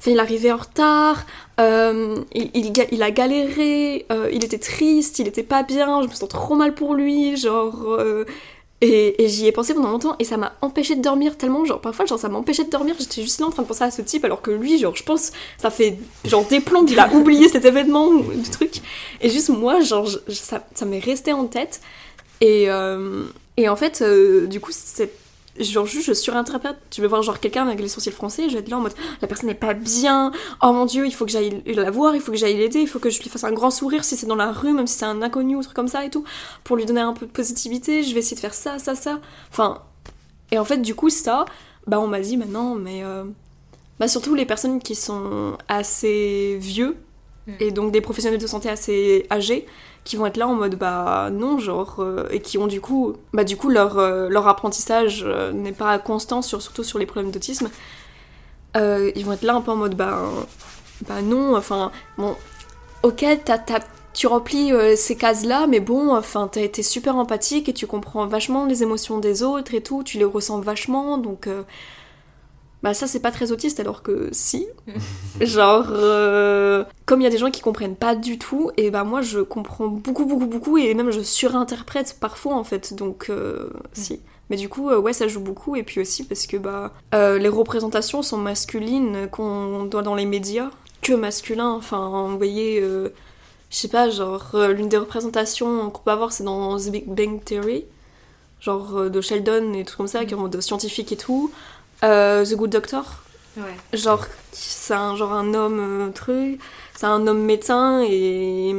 Enfin, 0.00 0.10
il 0.10 0.18
arrivait 0.18 0.50
en 0.50 0.56
retard, 0.56 1.24
euh, 1.60 2.16
il, 2.34 2.50
il 2.90 3.02
a 3.04 3.10
galéré, 3.12 4.04
euh, 4.10 4.28
il 4.32 4.44
était 4.44 4.58
triste, 4.58 5.20
il 5.20 5.28
était 5.28 5.44
pas 5.44 5.62
bien, 5.62 6.02
je 6.02 6.08
me 6.08 6.12
sens 6.12 6.28
trop 6.28 6.56
mal 6.56 6.74
pour 6.74 6.94
lui, 6.94 7.36
genre. 7.36 7.84
euh, 7.86 8.24
et 8.82 9.22
et 9.24 9.28
j'y 9.28 9.46
ai 9.46 9.52
pensé 9.52 9.72
pendant 9.72 9.90
longtemps 9.92 10.16
et 10.18 10.24
ça 10.24 10.36
m'a 10.36 10.52
empêché 10.60 10.94
de 10.96 11.00
dormir 11.00 11.38
tellement, 11.38 11.64
genre 11.64 11.80
parfois 11.80 12.04
genre 12.04 12.18
ça 12.18 12.28
m'empêchait 12.28 12.64
de 12.64 12.70
dormir, 12.70 12.94
j'étais 12.98 13.22
juste 13.22 13.40
là 13.40 13.46
en 13.46 13.50
train 13.50 13.62
de 13.62 13.68
penser 13.68 13.84
à 13.84 13.90
ce 13.90 14.02
type 14.02 14.24
alors 14.26 14.42
que 14.42 14.50
lui, 14.50 14.78
genre 14.78 14.94
je 14.96 15.02
pense, 15.04 15.32
ça 15.56 15.70
fait 15.70 15.96
genre 16.26 16.44
des 16.46 16.60
plombs, 16.60 16.84
il 16.86 16.98
a 16.98 17.08
oublié 17.14 17.48
cet 17.48 17.64
événement 17.64 18.08
ou 18.08 18.22
du 18.34 18.50
truc. 18.50 18.74
Et 19.22 19.30
juste 19.30 19.48
moi, 19.48 19.80
genre 19.80 20.06
je- 20.06 20.18
ça, 20.32 20.66
ça 20.74 20.84
m'est 20.84 20.98
resté 20.98 21.32
en 21.32 21.46
tête. 21.46 21.80
Et, 22.40 22.68
euh, 22.68 23.24
et 23.56 23.68
en 23.68 23.76
fait, 23.76 24.02
euh, 24.02 24.46
du 24.46 24.58
coup, 24.60 24.72
c'est 24.74 25.10
genre 25.58 25.86
juste 25.86 26.06
je 26.06 26.12
surinterprète. 26.12 26.76
Je 26.94 27.02
vais 27.02 27.08
voir 27.08 27.22
genre 27.22 27.40
quelqu'un 27.40 27.66
avec 27.66 27.80
les 27.80 27.88
sourcils 27.88 28.10
français, 28.10 28.48
je 28.48 28.54
vais 28.54 28.60
être 28.60 28.68
là 28.68 28.78
en 28.78 28.80
mode 28.80 28.94
la 29.20 29.28
personne 29.28 29.48
n'est 29.48 29.54
pas 29.54 29.74
bien, 29.74 30.32
oh 30.62 30.72
mon 30.72 30.86
dieu, 30.86 31.06
il 31.06 31.12
faut 31.12 31.24
que 31.24 31.30
j'aille 31.30 31.62
la 31.66 31.90
voir, 31.90 32.14
il 32.14 32.20
faut 32.20 32.32
que 32.32 32.38
j'aille 32.38 32.56
l'aider, 32.56 32.80
il 32.80 32.88
faut 32.88 32.98
que 32.98 33.10
je 33.10 33.20
lui 33.22 33.28
fasse 33.28 33.44
un 33.44 33.52
grand 33.52 33.70
sourire 33.70 34.04
si 34.04 34.16
c'est 34.16 34.26
dans 34.26 34.36
la 34.36 34.52
rue, 34.52 34.72
même 34.72 34.86
si 34.86 34.98
c'est 34.98 35.04
un 35.04 35.22
inconnu 35.22 35.56
ou 35.56 35.60
un 35.60 35.62
truc 35.62 35.74
comme 35.74 35.88
ça 35.88 36.04
et 36.04 36.10
tout, 36.10 36.24
pour 36.64 36.76
lui 36.76 36.84
donner 36.86 37.00
un 37.00 37.12
peu 37.12 37.26
de 37.26 37.30
positivité, 37.30 38.02
je 38.02 38.14
vais 38.14 38.20
essayer 38.20 38.36
de 38.36 38.40
faire 38.40 38.54
ça, 38.54 38.78
ça, 38.78 38.94
ça. 38.94 39.20
Enfin, 39.50 39.82
et 40.50 40.58
en 40.58 40.64
fait, 40.64 40.78
du 40.78 40.94
coup, 40.94 41.10
ça, 41.10 41.44
bah 41.86 42.00
on 42.00 42.06
m'a 42.06 42.20
dit 42.20 42.36
maintenant, 42.36 42.74
mais 42.74 43.02
euh, 43.04 43.24
bah 43.98 44.08
surtout 44.08 44.34
les 44.34 44.46
personnes 44.46 44.80
qui 44.80 44.94
sont 44.94 45.56
assez 45.68 46.56
vieux 46.60 46.96
Mm. 47.46 47.52
et 47.58 47.70
donc 47.72 47.92
des 47.92 48.00
professionnels 48.00 48.40
de 48.40 48.46
santé 48.46 48.68
assez 48.68 49.26
âgés 49.30 49.66
qui 50.04 50.16
vont 50.16 50.26
être 50.26 50.36
là 50.36 50.48
en 50.48 50.54
mode 50.54 50.76
bah 50.76 51.30
non 51.32 51.58
genre 51.58 51.96
euh, 52.00 52.26
et 52.30 52.40
qui 52.40 52.58
ont 52.58 52.66
du 52.66 52.80
coup 52.80 53.14
bah 53.32 53.44
du 53.44 53.56
coup 53.56 53.68
leur, 53.68 53.98
euh, 53.98 54.28
leur 54.28 54.48
apprentissage 54.48 55.22
euh, 55.26 55.52
n'est 55.52 55.72
pas 55.72 55.98
constant 55.98 56.42
sur, 56.42 56.60
surtout 56.60 56.84
sur 56.84 56.98
les 56.98 57.06
problèmes 57.06 57.30
d'autisme 57.30 57.68
ils 58.74 59.24
vont 59.24 59.32
être 59.32 59.42
là 59.42 59.54
un 59.54 59.60
peu 59.60 59.70
en 59.70 59.76
mode 59.76 59.94
bah 59.96 60.18
bah 61.08 61.20
non 61.22 61.56
enfin 61.56 61.90
bon 62.16 62.36
ok 63.02 63.24
t'as, 63.44 63.58
t'as- 63.58 63.80
tu 64.14 64.26
remplis 64.26 64.72
ces 64.96 65.16
cases 65.16 65.44
là 65.44 65.66
mais 65.66 65.80
bon 65.80 66.14
enfin 66.14 66.48
t'as 66.50 66.60
été 66.62 66.82
super 66.82 67.16
empathique 67.16 67.68
et 67.68 67.72
tu 67.72 67.86
comprends 67.86 68.26
vachement 68.26 68.66
les 68.66 68.82
émotions 68.82 69.18
des 69.18 69.42
autres 69.42 69.74
et 69.74 69.82
tout 69.82 70.02
tu 70.02 70.18
les 70.18 70.24
ressens 70.24 70.60
vachement 70.60 71.18
donc 71.18 71.48
bah 72.82 72.94
ça 72.94 73.06
c'est 73.06 73.20
pas 73.20 73.30
très 73.30 73.52
autiste 73.52 73.78
alors 73.80 74.02
que 74.02 74.28
si. 74.32 74.66
Genre 75.40 75.86
comme 77.12 77.20
il 77.20 77.24
y 77.24 77.26
a 77.26 77.30
des 77.30 77.38
gens 77.38 77.50
qui 77.50 77.60
comprennent 77.60 77.94
pas 77.94 78.14
du 78.14 78.38
tout 78.38 78.70
et 78.78 78.90
bah 78.90 79.04
moi 79.04 79.20
je 79.20 79.40
comprends 79.40 79.86
beaucoup 79.86 80.24
beaucoup 80.24 80.46
beaucoup 80.46 80.78
et 80.78 80.94
même 80.94 81.10
je 81.10 81.20
surinterprète 81.20 82.16
parfois 82.18 82.54
en 82.54 82.64
fait 82.64 82.94
donc 82.94 83.28
euh, 83.28 83.68
si. 83.92 84.20
Mais 84.48 84.56
du 84.56 84.68
coup 84.68 84.88
euh, 84.88 84.98
ouais 84.98 85.12
ça 85.12 85.28
joue 85.28 85.40
beaucoup 85.40 85.76
et 85.76 85.82
puis 85.82 86.00
aussi 86.00 86.24
parce 86.24 86.46
que 86.46 86.56
bah 86.56 86.92
euh, 87.14 87.38
les 87.38 87.48
représentations 87.48 88.22
sont 88.22 88.38
masculines 88.38 89.28
qu'on 89.30 89.84
doit 89.84 90.02
dans 90.02 90.14
les 90.14 90.26
médias 90.26 90.70
que 91.02 91.12
masculins 91.12 91.72
enfin 91.72 92.28
vous 92.30 92.38
voyez 92.38 92.82
je 93.72 93.78
sais 93.78 93.88
pas 93.88 94.10
genre 94.10 94.50
euh, 94.54 94.72
l'une 94.72 94.88
des 94.88 94.98
représentations 94.98 95.90
qu'on 95.90 96.02
peut 96.02 96.10
avoir 96.10 96.32
c'est 96.32 96.44
dans 96.44 96.78
The 96.78 96.90
Big 96.90 97.06
Bang 97.06 97.42
Theory 97.42 97.86
genre 98.60 98.96
euh, 98.96 99.08
de 99.08 99.20
Sheldon 99.22 99.72
et 99.72 99.84
tout 99.84 99.96
comme 99.96 100.06
ça 100.06 100.24
qui 100.26 100.34
est 100.34 100.36
en 100.36 100.40
mode 100.40 100.60
scientifique 100.60 101.10
et 101.10 101.16
tout. 101.16 101.50
Euh, 102.04 102.44
The 102.44 102.54
Good 102.54 102.70
Doctor. 102.70 103.22
Ouais. 103.56 103.98
genre 103.98 104.26
c'est 104.52 104.94
un 104.94 105.16
genre 105.16 105.32
un 105.32 105.52
homme 105.54 106.10
truc 106.14 106.60
c'est 107.02 107.08
un 107.08 107.26
homme 107.26 107.42
médecin 107.42 108.04
et 108.08 108.72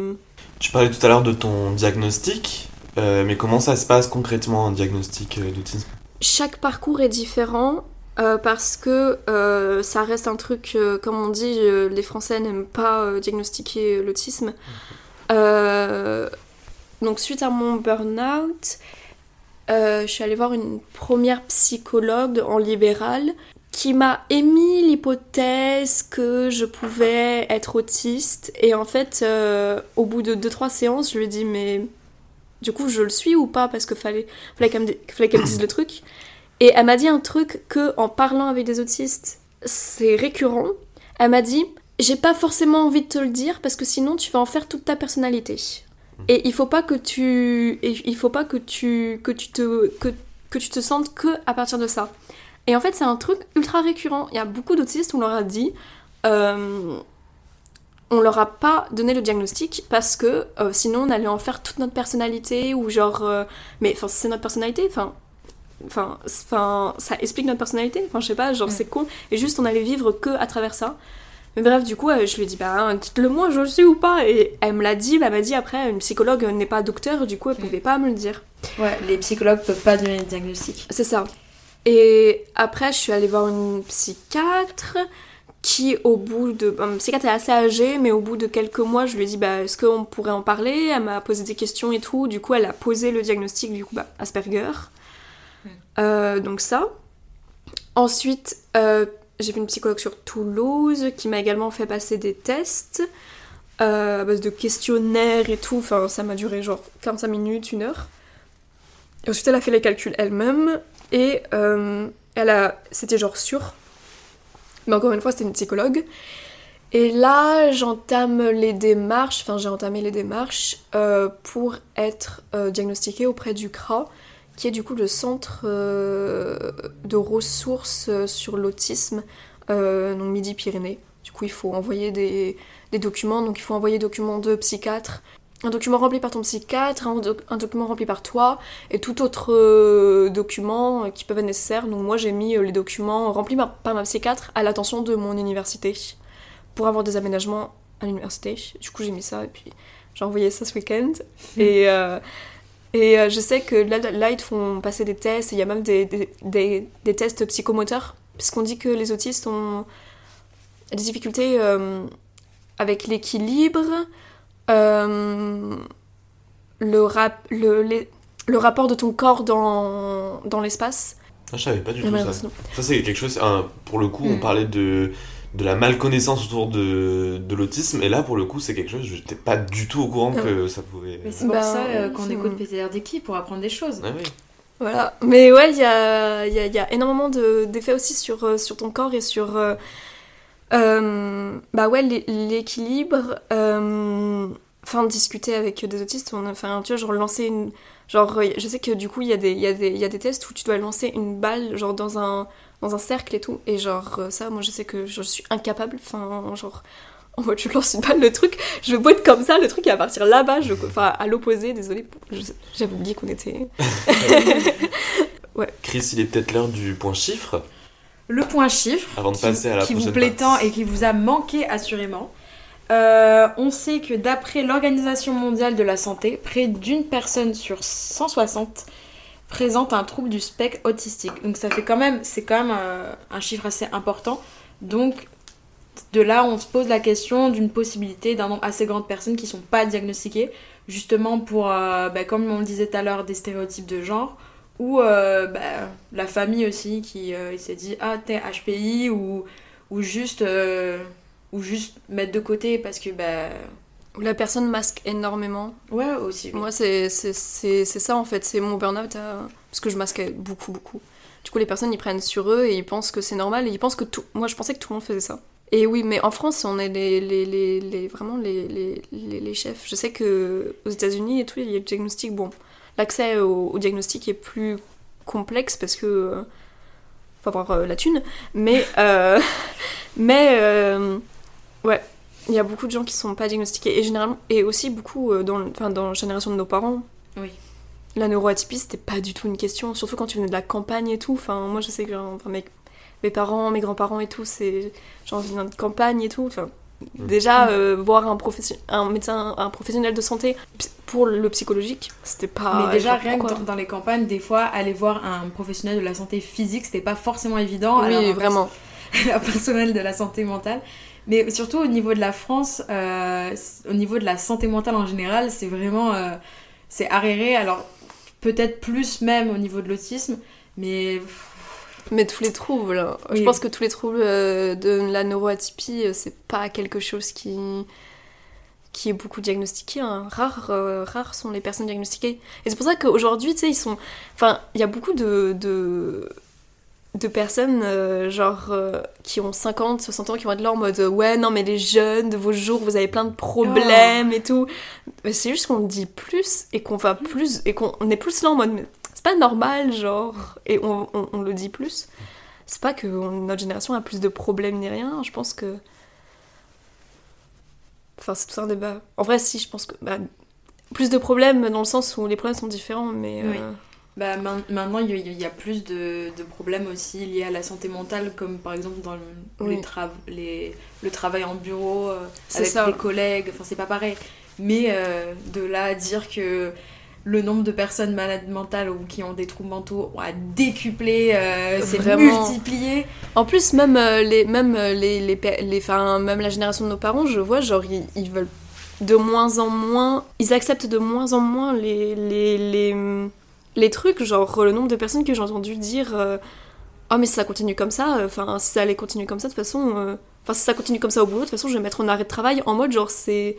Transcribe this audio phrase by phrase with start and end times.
[0.62, 4.65] Tu parlais tout à l'heure de ton diagnostic, euh, mais comment ça se passe concrètement
[4.65, 5.89] un diagnostic euh, d'autisme?
[6.22, 7.84] Chaque parcours est différent
[8.20, 12.63] euh, parce que euh, ça reste un truc euh, comme on dit les français n'aiment
[12.63, 14.53] pas diagnostiquer l'autisme.
[15.30, 18.77] Donc suite à mon burn-out
[19.68, 23.34] je suis allée voir une première psychologue en libéral
[23.74, 28.53] qui m'a émis l'hypothèse que je pouvais être autiste.
[28.62, 31.82] Et en fait, euh, au bout de 2-3 séances, je lui ai dit, mais
[32.62, 33.68] du coup, je le suis ou pas?
[33.68, 36.03] Parce que fallait, fallait qu'elle me, dise le truc.
[36.60, 40.68] Et elle m'a dit un truc que, en parlant avec des autistes, c'est récurrent.
[41.20, 41.65] Elle m'a dit,
[41.98, 44.68] j'ai pas forcément envie de te le dire parce que sinon tu vas en faire
[44.68, 45.56] toute ta personnalité.
[46.27, 50.10] Et il faut pas que tu, il faut pas que tu, que tu te, que,
[50.51, 52.12] que tu te sentes que à partir de ça.
[52.67, 54.27] Et en fait, c'est un truc ultra récurrent.
[54.32, 55.74] Il y a beaucoup d'autistes, on leur a dit,
[56.25, 56.98] euh,
[58.10, 61.62] on leur a pas donné le diagnostic parce que euh, sinon on allait en faire
[61.62, 63.43] toute notre personnalité ou genre, euh,
[63.82, 65.13] mais enfin c'est notre personnalité, enfin.
[65.86, 68.05] Enfin, ça explique notre personnalité.
[68.08, 69.05] Enfin, je sais pas, genre c'est con.
[69.32, 70.96] Et juste, on allait vivre que à travers ça.
[71.58, 73.96] Mais bref, du coup, je lui ai dit, bah, dites-le moi, je le sais ou
[73.96, 74.25] pas.
[74.25, 77.27] Et elle me l'a dit, bah, elle m'a dit après, une psychologue n'est pas docteur,
[77.27, 78.43] du coup, elle pouvait pas me le dire.
[78.79, 80.88] Ouais, les psychologues peuvent pas donner de diagnostic.
[80.89, 81.25] C'est ça.
[81.86, 84.98] Et après, je suis allée voir une psychiatre
[85.62, 86.75] qui, au bout de.
[86.80, 89.38] Un psychiatre est assez âgée, mais au bout de quelques mois, je lui ai dit,
[89.38, 90.92] bah, est-ce qu'on pourrait en parler?
[90.94, 92.28] Elle m'a posé des questions et tout.
[92.28, 94.72] Du coup, elle a posé le diagnostic, du coup, bah, Asperger.
[96.00, 96.90] Euh, donc, ça.
[97.96, 99.06] Ensuite, euh,
[99.40, 103.04] j'ai vu une psychologue sur Toulouse qui m'a également fait passer des tests
[103.82, 105.78] euh, à base de questionnaires et tout.
[105.78, 108.08] Enfin, ça m'a duré genre 45 minutes, une heure.
[109.25, 110.80] Et ensuite, elle a fait les calculs elle-même
[111.12, 113.74] et euh, elle a, c'était genre sûr.
[114.88, 116.05] Mais encore une fois, c'était une psychologue.
[116.91, 123.25] Et là, j'entame les démarches, enfin j'ai entamé les démarches euh, pour être euh, diagnostiquée
[123.25, 124.05] auprès du CRA,
[124.57, 129.24] qui est du coup le centre de ressources sur l'autisme,
[129.67, 131.00] donc Midi-Pyrénées.
[131.24, 132.55] Du coup, il faut envoyer des
[133.00, 135.24] documents, donc il faut envoyer des documents de psychiatre,
[135.63, 138.60] un document rempli par ton psychiatre, un, doc- un document rempli par toi,
[138.91, 141.88] et tout autre euh, document euh, qui peuvent être nécessaires.
[141.88, 145.15] Donc moi, j'ai mis euh, les documents remplis par, par ma psychiatre à l'attention de
[145.15, 145.93] mon université
[146.75, 148.55] pour avoir des aménagements à l'université.
[148.82, 149.72] Du coup, j'ai mis ça et puis
[150.15, 151.12] j'ai envoyé ça ce week-end.
[151.58, 152.20] Et, euh,
[152.93, 155.62] et euh, je sais que là, là, ils font passer des tests, et il y
[155.63, 159.86] a même des, des, des- des tests psychomoteurs, puisqu'on dit que les autistes ont
[160.91, 161.60] des difficultés
[162.77, 163.82] avec l'équilibre,
[164.70, 165.75] euh,
[166.79, 168.10] le, rap, le, les-
[168.48, 171.17] le rapport de ton corps dans, dans l'espace.
[171.51, 172.48] Ah, je savais pas du La tout manière ça.
[172.74, 173.39] Ça, c'est quelque chose.
[173.86, 174.39] pour le coup, on Mm.
[174.39, 175.12] parlait de,
[175.53, 179.03] de la malconnaissance autour de, de l'autisme, et là, pour le coup, c'est quelque chose.
[179.03, 181.20] J'étais pas du tout au courant Ah que ça pouvait.
[181.24, 184.01] Mais c'est pour Bah, ça euh, qu'on écoute PTRDK pour apprendre des choses.
[184.03, 184.24] Ah oui.
[184.79, 185.15] Voilà.
[185.24, 188.43] Mais ouais, il y a, il y a- y a énormément de- d'effets aussi sur,
[188.43, 189.55] euh, sur ton corps et sur.
[189.55, 189.75] euh,
[190.74, 193.39] euh, bah ouais, l'é- l'équilibre.
[193.51, 194.48] euh,
[194.86, 197.72] Enfin, discuter avec des autistes, on a- enfin, tu vois, genre lancer une.
[198.10, 199.88] Genre, euh, je sais que du coup, il y, a des- il y, a des-
[199.88, 202.50] il y a des tests où tu dois lancer une balle, genre dans un,
[202.82, 203.62] dans un cercle et tout.
[203.65, 205.98] Et genre, ça, moi, je sais que je suis incapable.
[206.01, 206.84] Enfin, genre.
[207.36, 209.84] En mode, je lance une balle, le truc, je veux être comme ça, le truc
[209.88, 212.06] il va partir là-bas, enfin à l'opposé, désolé,
[212.75, 213.68] j'avais oublié qu'on était.
[215.82, 217.63] Chris, il est peut-être l'heure du point chiffre,
[218.27, 220.84] Le point chiffre, avant de qui, passer à la qui vous plaît tant et qui
[220.84, 222.32] vous a manqué assurément.
[222.92, 228.86] Euh, on sait que d'après l'Organisation mondiale de la santé, près d'une personne sur 160
[229.48, 231.44] présente un trouble du spectre autistique.
[231.44, 234.42] Donc ça fait quand même, c'est quand même euh, un chiffre assez important.
[234.82, 235.27] Donc
[236.12, 239.36] de là, on se pose la question d'une possibilité d'un nombre assez grand de personnes
[239.36, 240.51] qui sont pas diagnostiquées,
[240.88, 244.38] justement pour, euh, bah, comme on le disait tout à l'heure, des stéréotypes de genre,
[244.80, 249.46] ou euh, bah, la famille aussi qui euh, s'est dit ah t'es HPI ou,
[249.92, 250.98] ou juste euh,
[251.51, 253.50] ou juste mettre de côté parce que bah
[254.20, 255.74] la personne masque énormément.
[255.92, 256.60] ouais aussi oui.
[256.60, 259.15] Moi, c'est c'est- c'est- c'est ça en fait, c'est mon burn-out.
[259.15, 261.01] à- Parce que je masquais beaucoup, beaucoup.
[261.44, 263.72] Du coup, les personnes ils prennent sur eux et ils pensent que c'est normal et
[263.72, 264.24] ils pensent que tout.
[264.36, 265.39] Moi, je pensais que tout le monde faisait ça.
[265.72, 268.68] Et oui, mais en France, on est les, les, les, les- vraiment les,
[269.12, 269.84] les chefs.
[269.88, 272.34] Je sais que aux États-Unis et tout, il y a le diagnostic.
[272.36, 272.51] Bon,
[272.98, 274.78] l'accès au, au diagnostic est plus
[275.26, 276.06] complexe parce que.
[276.06, 276.42] euh,
[277.44, 278.22] faut avoir euh, la thune.
[278.53, 278.86] Mais.
[278.98, 279.40] euh,
[280.18, 280.60] mais.
[281.84, 282.01] ouais.
[282.50, 285.34] Il y a beaucoup de gens qui sont pas diagnostiqués et généralement et aussi beaucoup
[285.44, 287.01] dans, le- enfin, dans la génération de nos parents.
[287.38, 287.51] Oui.
[288.18, 291.08] La neuroatypie c'était pas du tout une question, surtout quand tu venais de la campagne
[291.10, 291.34] et tout.
[291.34, 292.66] Enfin moi je sais que enfin, mes,
[293.24, 294.92] mes parents, mes grands-parents et tout, c'est
[295.25, 296.46] genre de campagne et tout.
[296.48, 296.68] Enfin.
[297.16, 300.55] Déjà euh, voir un médecin, un professionnel de santé
[301.05, 302.85] pour le psychologique, c'était pas.
[302.85, 306.03] mais déjà rien que dans, dans les campagnes des fois aller voir un professionnel de
[306.03, 308.70] la santé physique c'était pas forcément évident Oui vraiment.
[309.33, 310.81] un personnel de la santé mentale.
[311.27, 313.55] Mais surtout au niveau de la France, euh,
[313.89, 316.31] au niveau de la santé mentale en général, c'est vraiment euh,
[316.89, 317.55] c'est arriéré.
[317.55, 317.85] Alors
[318.42, 320.37] peut-être plus même au niveau de l'autisme,
[320.75, 321.22] mais
[322.11, 323.18] Mais tous les troubles, hein.
[323.33, 327.31] je pense que tous les troubles euh, de la neuroatypie, euh, c'est pas quelque chose
[327.31, 327.57] qui,
[328.92, 330.00] qui est beaucoup diagnostiqué.
[330.01, 330.27] hein.
[330.31, 332.39] Rares, euh, rares sont les personnes diagnostiquées.
[332.66, 333.98] Et c'est pour ça qu'aujourd'hui, tu sais, ils sont.
[334.35, 335.55] Enfin, il y a beaucoup de.
[335.59, 336.29] de
[337.16, 340.75] de personnes euh, genre euh, qui ont 50, 60 ans qui vont être là en
[340.75, 344.42] mode ouais non mais les jeunes de vos jours vous avez plein de problèmes et
[344.42, 344.66] tout
[345.24, 348.42] mais c'est juste qu'on dit plus et qu'on va plus et qu'on on est plus
[348.42, 348.87] là en mode
[349.25, 352.07] c'est pas normal genre et on, on- on le dit plus
[352.66, 355.77] c'est pas que notre génération a plus de problèmes ni rien je pense que
[358.20, 360.18] enfin c'est tout un débat en vrai si je pense que bah,
[360.94, 363.57] plus de problèmes dans le sens où les problèmes sont différents mais Oui.
[363.59, 363.72] euh,
[364.16, 365.09] bah, main- maintenant il
[365.40, 369.01] y, a- plus de, de problèmes aussi liés à la santé mentale, comme par exemple
[369.01, 369.22] dans le,
[369.59, 369.75] Oui.
[369.77, 372.86] les trav- les- le travail en bureau euh, C'est avec ça.
[372.86, 373.48] des collègues.
[373.50, 374.16] Enfin c'est pas pareil.
[374.59, 376.72] Mais euh, de là à dire que
[377.25, 381.79] le nombre de personnes malades mentales ou qui ont des troubles mentaux a décuplé, euh,
[381.81, 382.48] c'est Vraiment.
[382.48, 383.05] multiplié.
[383.36, 386.90] En plus, même, euh, les, même, euh, les, les, les, enfin, même la génération de
[386.90, 388.50] nos parents, je vois, genre, ils, ils veulent
[389.00, 390.25] de moins en moins.
[390.40, 392.96] Ils acceptent de moins en moins les, les, les,
[393.77, 394.22] les trucs.
[394.22, 396.38] Genre, le nombre de personnes que j'ai entendu dire euh,
[397.09, 399.53] Oh, mais si ça continue comme ça, enfin, si ça allait continuer comme ça, de
[399.53, 400.18] toute façon.
[400.44, 402.07] Enfin, si ça continue comme ça au boulot, de toute façon, je vais mettre en
[402.09, 403.55] arrêt de travail en mode, genre, c'est.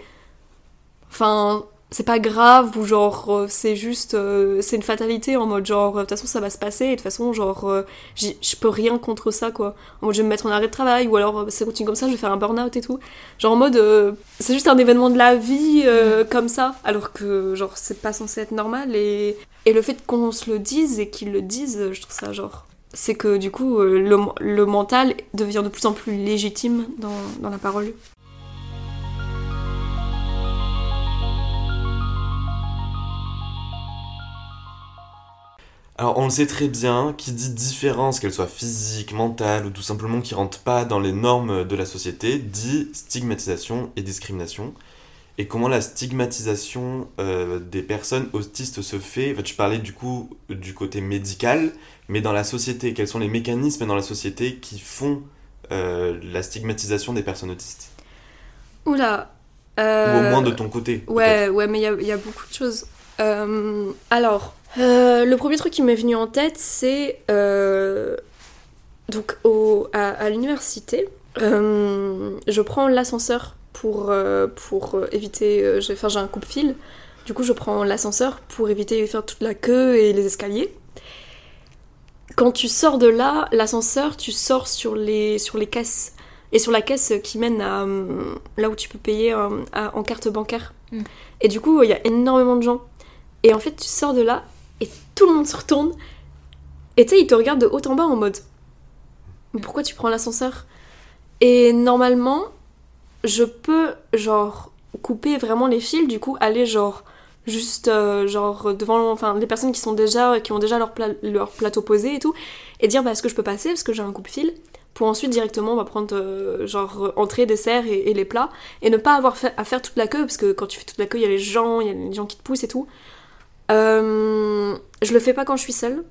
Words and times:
Enfin, 1.10 1.64
c'est 1.90 2.02
pas 2.02 2.18
grave 2.18 2.76
ou 2.76 2.84
genre, 2.84 3.26
euh, 3.28 3.46
c'est 3.48 3.76
juste. 3.76 4.14
euh, 4.14 4.60
c'est 4.62 4.74
une 4.74 4.82
fatalité 4.82 5.36
en 5.36 5.46
mode, 5.46 5.64
genre, 5.64 5.94
de 5.94 6.00
toute 6.00 6.10
façon, 6.10 6.26
ça 6.26 6.40
va 6.40 6.50
se 6.50 6.58
passer 6.58 6.86
et 6.86 6.90
de 6.90 6.94
toute 6.96 7.02
façon, 7.02 7.32
genre, 7.32 7.68
euh, 7.70 7.82
je 8.16 8.56
peux 8.56 8.68
rien 8.68 8.98
contre 8.98 9.30
ça, 9.30 9.52
quoi. 9.52 9.76
En 10.02 10.06
mode, 10.06 10.14
je 10.16 10.20
vais 10.20 10.24
me 10.24 10.30
mettre 10.30 10.46
en 10.46 10.50
arrêt 10.50 10.66
de 10.66 10.72
travail, 10.72 11.06
ou 11.06 11.16
alors, 11.16 11.40
euh, 11.40 11.50
ça 11.50 11.64
continue 11.64 11.86
comme 11.86 11.94
ça, 11.94 12.06
je 12.06 12.12
vais 12.12 12.18
faire 12.18 12.32
un 12.32 12.36
burn-out 12.36 12.76
et 12.76 12.80
tout. 12.80 12.98
Genre, 13.38 13.52
en 13.52 13.56
mode, 13.56 13.76
euh, 13.76 14.12
c'est 14.40 14.54
juste 14.54 14.66
un 14.66 14.76
événement 14.78 15.08
de 15.10 15.18
la 15.18 15.36
vie, 15.36 15.82
euh, 15.86 16.24
comme 16.24 16.48
ça, 16.48 16.74
alors 16.82 17.12
que, 17.12 17.54
genre, 17.54 17.72
c'est 17.76 18.00
pas 18.02 18.12
censé 18.12 18.40
être 18.40 18.52
normal. 18.52 18.96
Et, 18.96 19.36
et 19.66 19.72
le 19.72 19.82
fait 19.82 20.04
qu'on 20.04 20.32
se 20.32 20.50
le 20.50 20.58
dise 20.58 20.98
et 20.98 21.08
qu'ils 21.10 21.32
le 21.32 21.42
disent, 21.42 21.92
je 21.92 22.00
trouve 22.00 22.14
ça, 22.14 22.32
genre. 22.32 22.66
C'est 22.92 23.14
que, 23.14 23.36
du 23.36 23.50
coup, 23.50 23.78
euh, 23.80 23.98
le, 24.00 24.18
le 24.40 24.66
mental 24.66 25.14
devient 25.32 25.62
de 25.64 25.68
plus 25.68 25.84
en 25.86 25.92
plus 25.92 26.16
légitime 26.16 26.86
dans, 26.98 27.10
dans 27.40 27.50
la 27.50 27.58
parole. 27.58 27.92
Alors, 35.96 36.18
on 36.18 36.24
le 36.24 36.30
sait 36.30 36.46
très 36.46 36.66
bien, 36.66 37.14
qui 37.16 37.30
dit 37.30 37.50
différence, 37.50 38.18
qu'elle 38.18 38.32
soit 38.32 38.48
physique, 38.48 39.12
mentale 39.12 39.66
ou 39.66 39.70
tout 39.70 39.82
simplement 39.82 40.20
qui 40.20 40.34
rentre 40.34 40.58
pas 40.58 40.84
dans 40.84 40.98
les 40.98 41.12
normes 41.12 41.64
de 41.64 41.76
la 41.76 41.86
société, 41.86 42.38
dit 42.38 42.88
stigmatisation 42.92 43.92
et 43.94 44.02
discrimination. 44.02 44.74
Et 45.38 45.46
comment 45.46 45.68
la 45.68 45.80
stigmatisation 45.80 47.08
euh, 47.20 47.60
des 47.60 47.82
personnes 47.82 48.28
autistes 48.32 48.82
se 48.82 48.98
fait? 48.98 49.32
Enfin, 49.32 49.42
Tu 49.42 49.54
parlais 49.54 49.78
du 49.78 49.92
coup 49.92 50.30
du 50.48 50.74
côté 50.74 51.00
médical, 51.00 51.72
mais 52.08 52.20
dans 52.20 52.32
la 52.32 52.44
société, 52.44 52.92
quels 52.92 53.08
sont 53.08 53.20
les 53.20 53.28
mécanismes 53.28 53.86
dans 53.86 53.96
la 53.96 54.02
société 54.02 54.56
qui 54.56 54.80
font 54.80 55.22
euh, 55.70 56.18
la 56.24 56.42
stigmatisation 56.42 57.12
des 57.12 57.22
personnes 57.22 57.50
autistes? 57.50 57.90
Oula, 58.84 59.32
Ou 59.78 59.80
au 59.80 60.22
moins 60.22 60.42
de 60.42 60.50
ton 60.50 60.68
côté. 60.68 61.04
Ouais, 61.06 61.48
ouais, 61.48 61.68
mais 61.68 61.78
il 61.78 61.82
y 61.82 61.86
a, 61.86 61.92
y 62.00 62.12
a, 62.12 62.16
beaucoup 62.16 62.46
de 62.48 62.54
choses. 62.54 62.86
Euh, 63.20 63.92
alors, 64.10 64.54
euh, 64.78 65.24
le 65.24 65.36
premier 65.36 65.56
truc 65.56 65.72
qui 65.72 65.82
m'est 65.82 65.94
venu 65.94 66.16
en 66.16 66.26
tête, 66.26 66.56
c'est 66.56 67.20
euh, 67.30 68.16
donc 69.08 69.36
au, 69.44 69.88
à, 69.92 70.10
à 70.10 70.30
l'université, 70.30 71.08
je 71.36 72.60
prends 72.60 72.88
l'ascenseur 72.88 73.56
pour, 73.72 74.12
pour 74.54 75.00
éviter. 75.12 75.78
Enfin, 75.90 76.08
j'ai 76.08 76.18
un 76.18 76.28
coupe-fil. 76.28 76.76
Du 77.26 77.34
coup, 77.34 77.42
je 77.42 77.52
prends 77.52 77.84
l'ascenseur 77.84 78.40
pour 78.40 78.68
éviter 78.68 79.00
de 79.00 79.06
faire 79.06 79.24
toute 79.24 79.40
la 79.40 79.54
queue 79.54 79.96
et 79.96 80.12
les 80.12 80.26
escaliers. 80.26 80.72
Quand 82.36 82.52
tu 82.52 82.68
sors 82.68 82.98
de 82.98 83.06
là, 83.06 83.48
l'ascenseur, 83.52 84.16
tu 84.16 84.32
sors 84.32 84.66
sur 84.66 84.94
les, 84.94 85.38
sur 85.38 85.56
les 85.56 85.66
caisses 85.66 86.14
et 86.52 86.58
sur 86.58 86.72
la 86.72 86.82
caisse 86.82 87.12
qui 87.22 87.38
mène 87.38 87.60
à 87.60 87.82
euh, 87.82 88.34
là 88.56 88.68
où 88.68 88.74
tu 88.74 88.88
peux 88.88 88.98
payer 88.98 89.32
euh, 89.32 89.48
en 89.72 90.02
carte 90.02 90.28
bancaire. 90.28 90.74
Mm. 90.92 91.02
Et 91.40 91.48
du 91.48 91.60
coup, 91.60 91.82
il 91.82 91.90
y 91.90 91.92
a 91.92 92.06
énormément 92.06 92.56
de 92.56 92.62
gens. 92.62 92.82
Et 93.42 93.54
en 93.54 93.58
fait, 93.58 93.76
tu 93.76 93.86
sors 93.86 94.14
de 94.14 94.22
là 94.22 94.44
tout 95.14 95.26
le 95.26 95.34
monde 95.34 95.46
se 95.46 95.56
retourne. 95.56 95.92
Et 96.96 97.06
tu 97.06 97.14
sais, 97.14 97.20
ils 97.20 97.26
te 97.26 97.34
regardent 97.34 97.60
de 97.60 97.66
haut 97.66 97.86
en 97.86 97.94
bas 97.94 98.04
en 98.04 98.16
mode 98.16 98.38
Pourquoi 99.62 99.82
tu 99.82 99.94
prends 99.94 100.08
l'ascenseur? 100.08 100.66
Et 101.40 101.72
normalement, 101.72 102.44
je 103.24 103.44
peux, 103.44 103.94
genre, 104.12 104.70
couper 105.02 105.36
vraiment 105.36 105.66
les 105.66 105.80
fils, 105.80 106.06
du 106.06 106.20
coup, 106.20 106.36
aller, 106.40 106.66
genre, 106.66 107.04
juste, 107.46 107.88
euh, 107.88 108.26
genre, 108.26 108.74
devant 108.74 109.10
enfin, 109.10 109.38
les 109.38 109.46
personnes 109.46 109.72
qui 109.72 109.80
sont 109.80 109.92
déjà, 109.92 110.40
qui 110.40 110.52
ont 110.52 110.58
déjà 110.58 110.78
leur, 110.78 111.50
plateau 111.50 111.82
posé 111.82 112.14
et 112.14 112.18
tout, 112.18 112.34
et 112.80 112.88
dire, 112.88 113.02
bah, 113.02 113.12
est-ce 113.12 113.22
que 113.22 113.28
je 113.28 113.34
peux 113.34 113.42
passer? 113.42 113.70
Parce 113.70 113.82
que 113.82 113.92
j'ai 113.92 114.02
un 114.02 114.12
coupe-fil 114.12 114.54
pour 114.94 115.08
ensuite 115.08 115.30
directement 115.30 115.72
on 115.72 115.76
va 115.76 115.84
prendre 115.84 116.14
euh, 116.14 116.66
genre 116.66 117.12
entrée, 117.16 117.46
dessert 117.46 117.84
et, 117.86 118.14
les 118.14 118.24
plats 118.24 118.50
et 118.80 118.90
ne 118.90 118.96
pas 118.96 119.14
avoir 119.14 119.36
à 119.56 119.64
faire 119.64 119.82
toute 119.82 119.96
la 119.96 120.06
queue 120.06 120.20
parce 120.20 120.36
que 120.36 120.52
quand 120.52 120.68
tu 120.68 120.78
fais 120.78 120.84
toute 120.84 120.98
la 120.98 121.06
queue 121.06 121.18
il 121.18 121.22
y 121.22 121.24
a 121.24 121.28
les 121.28 121.38
gens, 121.38 121.80
il 121.80 121.88
y 121.88 121.90
a 121.90 121.92
les 121.92 122.12
gens 122.12 122.26
qui 122.26 122.36
te 122.36 122.42
poussent 122.42 122.62
et 122.62 122.68
tout. 122.68 122.86
Euh, 123.70 124.76
je 125.02 125.12
le 125.12 125.20
fais 125.20 125.32
pas 125.32 125.44
quand 125.44 125.56
je 125.56 125.62
suis 125.62 125.72
seule. 125.72 126.04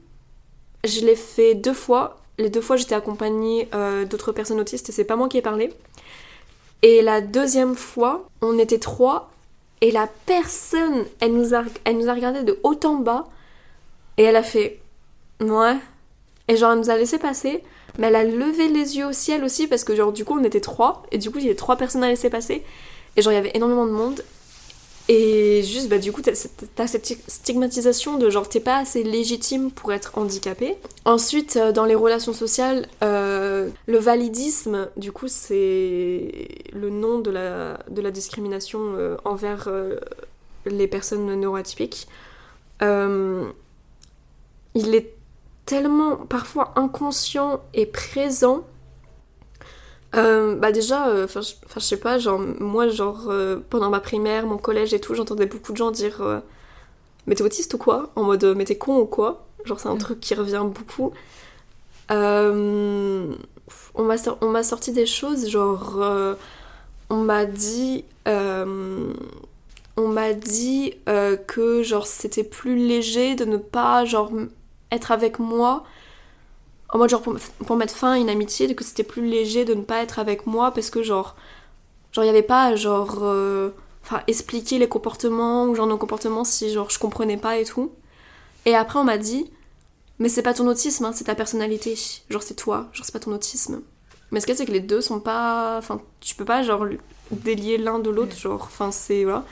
Je 0.84 1.02
l'ai 1.02 1.16
fait 1.16 1.56
deux 1.56 1.74
fois. 1.74 2.18
Les 2.38 2.50
deux 2.50 2.62
fois 2.62 2.78
j'étais 2.78 2.96
accompagnée 2.96 3.70
euh, 3.74 4.06
d'autres 4.06 4.32
personnes 4.32 4.60
autistes 4.60 4.90
et 4.90 4.92
c'est 4.92 5.04
pas 5.04 5.16
moi 5.16 5.30
qui 5.30 5.38
ai 5.38 5.42
parlé. 5.42 5.72
Et 6.82 7.02
la 7.02 7.22
deuxième 7.22 7.76
fois 7.76 8.28
on 8.42 8.58
était 8.58 8.80
trois 8.80 9.30
et 9.82 9.92
la 9.92 10.08
personne 10.26 11.06
elle 11.20 11.34
nous 11.34 11.54
a, 11.54 11.64
elle 11.86 11.98
nous 11.98 12.10
a 12.10 12.14
regardé 12.14 12.44
de 12.44 12.60
haut 12.64 12.80
en 12.86 12.96
bas 12.96 13.26
et 14.18 14.24
elle 14.24 14.36
a 14.36 14.44
fait 14.44 14.80
ouais 15.42 15.78
et 16.48 16.58
genre 16.58 16.72
elle 16.72 16.80
nous 16.80 16.90
a 16.90 16.98
laissé 16.98 17.20
passer 17.20 17.64
mais 18.00 18.08
elle 18.08 18.16
a 18.16 18.24
levé 18.24 18.68
les 18.68 18.98
yeux 18.98 19.06
au 19.06 19.12
ciel 19.12 19.44
aussi 19.44 19.68
parce 19.68 19.84
que 19.84 19.96
genre 19.96 20.12
du 20.12 20.26
coup 20.26 20.40
on 20.40 20.44
était 20.44 20.62
trois 20.62 21.04
et 21.12 21.18
du 21.18 21.30
coup 21.30 21.38
il 21.38 21.44
y 21.44 21.48
avait 21.48 21.56
trois 21.56 21.76
personnes 21.76 22.04
à 22.04 22.08
laisser 22.08 22.30
passer 22.30 22.64
et 23.16 23.22
genre 23.22 23.34
il 23.34 23.36
y 23.36 23.40
avait 23.40 23.52
énormément 23.56 23.86
de 23.86 23.92
monde 23.92 24.24
et 25.10 25.64
juste 25.64 25.90
bah 25.90 25.98
du 25.98 26.14
coup 26.14 26.22
t'as, 26.22 26.88
cette 26.88 27.18
stigmatisation 27.28 28.18
de 28.18 28.30
genre 28.30 28.48
t'es 28.48 28.62
pas 28.62 28.78
assez 28.78 29.04
légitime 29.04 29.70
pour 29.72 29.92
être 29.92 30.18
handicapé. 30.18 30.78
Ensuite 31.04 31.58
euh, 31.58 31.74
dans 31.74 31.84
les 31.86 31.96
relations 31.96 32.32
sociales 32.32 32.88
euh, 33.04 33.70
le 33.86 33.98
validisme 33.98 34.88
du 34.96 35.12
coup 35.12 35.28
c'est 35.28 36.48
le 36.72 36.90
nom 36.90 37.20
de 37.20 37.32
la, 37.32 37.80
de 37.90 38.02
la 38.02 38.12
discrimination 38.12 38.80
euh, 38.96 39.18
envers 39.26 39.70
les 40.66 40.88
personnes 40.88 41.26
neuroatypiques. 41.36 42.08
il 42.82 42.86
est 44.76 45.14
tellement 45.66 46.16
parfois 46.16 46.74
inconscient 46.76 47.62
et 47.74 47.86
présent. 47.86 48.64
Euh, 50.16 50.56
bah 50.56 50.72
déjà, 50.72 51.08
euh, 51.08 51.26
enfin 51.26 51.42
je 51.42 51.80
sais 51.80 51.98
pas, 51.98 52.20
genre 52.20 52.40
moi 52.40 52.88
genre 52.88 53.26
euh, 53.30 53.58
pendant 53.70 53.90
ma 53.90 54.00
primaire, 54.00 54.46
mon 54.46 54.58
collège 54.58 54.94
et 54.94 55.00
tout, 55.00 55.16
j'entendais 55.16 55.48
beaucoup 55.48 55.72
de 55.72 55.78
gens 55.78 55.92
dire 55.92 56.22
mais 57.26 57.36
t'es 57.36 57.44
autiste 57.44 57.74
ou 57.74 57.78
quoi? 57.78 58.12
En 58.16 58.24
mode 58.24 58.44
mais 58.56 58.66
t'es 58.66 58.78
con 58.78 59.00
ou 59.00 59.06
quoi? 59.06 59.48
Genre 59.66 59.80
c'est 59.80 59.90
un 59.90 59.96
mm. 59.96 60.00
truc 60.00 60.20
qui 60.20 60.36
revient 60.36 60.64
beaucoup. 60.66 61.14
on 62.10 63.34
m'a 63.98 64.64
sorti 64.64 64.92
des 64.92 65.06
choses 65.06 65.50
genre 65.50 66.00
on 67.10 67.18
m'a 67.18 67.46
dit 67.46 68.06
on 68.28 70.08
m'a 70.08 70.34
dit 70.34 70.94
que 71.48 71.82
genre 71.82 72.06
c'était 72.06 72.44
plus 72.44 72.76
léger 72.76 73.36
de 73.36 73.46
ne 73.46 73.58
pas 73.58 74.06
genre 74.06 74.32
être 74.92 75.12
avec 75.12 75.40
moi 75.40 75.84
en 76.94 77.00
mode 77.00 77.10
genre 77.10 77.22
pour, 77.22 77.76
mettre 77.76 77.96
fin 77.96 78.14
à 78.14 78.18
une 78.18 78.30
amitié, 78.30 78.74
que 78.76 78.84
c'était 78.84 79.04
plus 79.04 79.26
léger 79.26 79.66
de 79.66 79.74
ne 79.74 79.82
pas 79.82 80.04
être 80.04 80.20
avec 80.20 80.46
moi 80.46 80.72
parce 80.72 80.92
que 80.92 81.02
genre 81.02 81.36
genre 82.12 82.24
il 82.24 82.28
y 82.28 82.30
avait 82.30 82.44
pas 82.44 82.76
genre 82.76 83.18
euh, 83.24 83.72
enfin 84.04 84.22
expliquer 84.28 84.78
les 84.78 84.88
comportements 84.88 85.66
ou 85.66 85.76
genre 85.76 85.88
nos 85.88 85.98
comportements 85.98 86.44
si 86.44 86.72
genre 86.72 86.92
je 86.92 87.00
comprenais 87.00 87.38
pas 87.38 87.58
et 87.58 87.66
tout. 87.66 87.92
Et 88.66 88.76
après 88.76 89.00
on 89.00 89.04
m'a 89.04 89.18
dit 89.18 89.50
mais 90.20 90.30
c'est 90.30 90.44
pas 90.44 90.54
ton 90.54 90.68
autisme, 90.68 91.06
hein, 91.06 91.12
c'est 91.14 91.24
ta 91.24 91.36
personnalité. 91.36 91.98
Genre 92.30 92.44
c'est 92.44 92.54
toi, 92.54 92.88
genre 92.94 93.06
c'est 93.06 93.12
pas 93.12 93.20
ton 93.20 93.34
autisme. 93.34 93.82
Mais 94.32 94.40
ce 94.40 94.46
qu'il 94.46 94.54
y 94.54 94.56
a 94.56 94.60
c'est 94.60 94.68
que 94.68 94.72
les 94.72 94.80
deux 94.80 95.02
sont 95.02 95.20
pas 95.20 95.78
enfin 95.80 96.00
tu 96.20 96.36
peux 96.36 96.46
pas 96.46 96.62
genre 96.62 96.86
délier 97.32 97.80
l'un 97.80 97.98
de 97.98 98.12
l'autre 98.12 98.38
genre 98.38 98.62
enfin 98.62 98.92
c'est 98.92 99.24
voilà. 99.24 99.46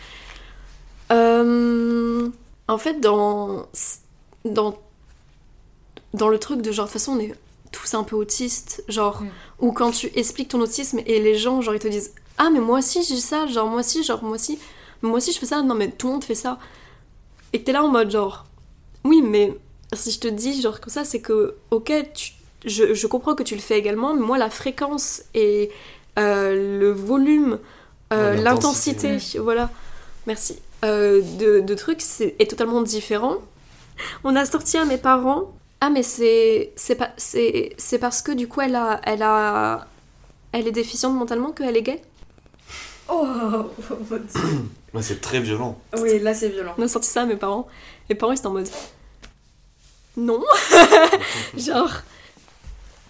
Euh, 1.12 2.30
en 2.68 2.78
fait 2.78 3.00
dans 3.02 3.66
dans 4.46 4.78
dans 6.14 6.30
le 6.30 6.40
truc 6.40 6.62
de 6.62 6.72
genre, 6.72 6.86
de 6.86 6.92
toute 6.92 7.00
façon, 7.00 7.14
on 7.14 7.20
est 7.20 7.34
tous 7.72 7.94
un 7.94 8.04
peu 8.04 8.16
autistes, 8.16 8.84
genre, 8.88 9.22
mm. 9.22 9.30
ou 9.60 9.72
quand 9.72 9.92
tu 9.92 10.12
expliques 10.16 10.50
ton 10.50 10.62
autisme 10.62 11.00
et 11.06 11.20
les 11.20 11.36
gens, 11.36 11.62
genre, 11.62 11.74
ils 11.74 11.80
te 11.80 11.88
disent 11.88 12.14
Ah, 12.38 12.50
mais 12.52 12.60
moi 12.60 12.80
aussi 12.80 13.04
j'ai 13.04 13.18
ça, 13.18 13.48
genre, 13.48 13.68
moi 13.68 13.80
aussi, 13.80 14.04
genre, 14.04 14.24
moi 14.24 14.36
aussi, 14.36 14.60
moi 15.02 15.18
aussi 15.18 15.32
je 15.32 15.40
fais 15.40 15.46
ça, 15.46 15.62
non, 15.62 15.76
mais 15.76 15.90
tout 15.90 16.08
le 16.08 16.14
monde 16.14 16.24
fait 16.24 16.36
ça. 16.36 16.60
Et 17.54 17.60
que 17.60 17.66
t'es 17.66 17.72
là 17.72 17.84
en 17.84 17.88
mode, 17.88 18.12
genre, 18.12 18.46
oui, 19.04 19.22
mais 19.22 19.54
si 19.94 20.12
je 20.12 20.20
te 20.20 20.28
dis, 20.28 20.62
genre, 20.62 20.80
comme 20.80 20.94
ça, 20.94 21.04
c'est 21.04 21.22
que, 21.22 21.56
ok, 21.72 21.92
tu, 22.14 22.32
je, 22.66 22.94
je, 22.94 23.08
comprends 23.08 23.36
que 23.36 23.44
tu 23.44 23.56
le 23.56 23.62
fais 23.62 23.78
également, 23.78 24.14
mais 24.14 24.22
moi, 24.22 24.38
la 24.38 24.50
fréquence 24.50 25.24
et 25.34 25.72
euh, 26.20 26.80
le 26.80 26.92
volume, 26.92 27.60
euh, 28.14 28.36
l'intensité, 28.36 29.18
voilà, 29.40 29.70
merci, 30.28 30.60
euh, 30.84 31.22
de, 31.40 31.62
de, 31.62 31.76
trucs 31.76 32.02
c'est, 32.02 32.36
est 32.40 32.50
totalement 32.50 32.82
différent. 32.82 33.38
On 34.24 34.36
a 34.36 34.46
sorti 34.46 34.78
à 34.78 34.86
mes 34.86 34.98
parents 34.98 35.54
ah 35.82 35.90
mais 35.90 36.04
c'est 36.04 36.72
c'est 36.76 36.96
pas 36.96 37.10
c'est 37.18 37.74
c'est 37.78 38.00
parce 38.00 38.22
que 38.22 38.32
du 38.32 38.48
coup 38.48 38.62
elle 38.62 38.76
a 38.76 39.02
elle 39.04 39.24
a 39.24 39.88
elle 40.52 40.68
est 40.68 40.72
déficiente 40.72 41.16
mentalement 41.16 41.52
qu'elle 41.52 41.76
est 41.76 41.82
gay? 41.82 42.02
Oh, 43.10 43.66
c'est 45.02 45.20
très 45.22 45.40
violent. 45.40 45.80
Oui, 45.98 46.20
là 46.20 46.34
c'est 46.34 46.50
violent. 46.50 46.76
On 46.78 46.84
a 46.84 46.88
sorti 46.88 47.10
ça 47.10 47.24
à 47.24 47.26
mes 47.26 47.36
parents. 47.36 47.68
Mes 48.10 48.16
parents 48.16 48.32
ils 48.32 48.38
étaient 48.38 48.48
en 48.48 48.54
mode 48.54 48.70
non. 50.18 50.44
Genre 51.58 51.92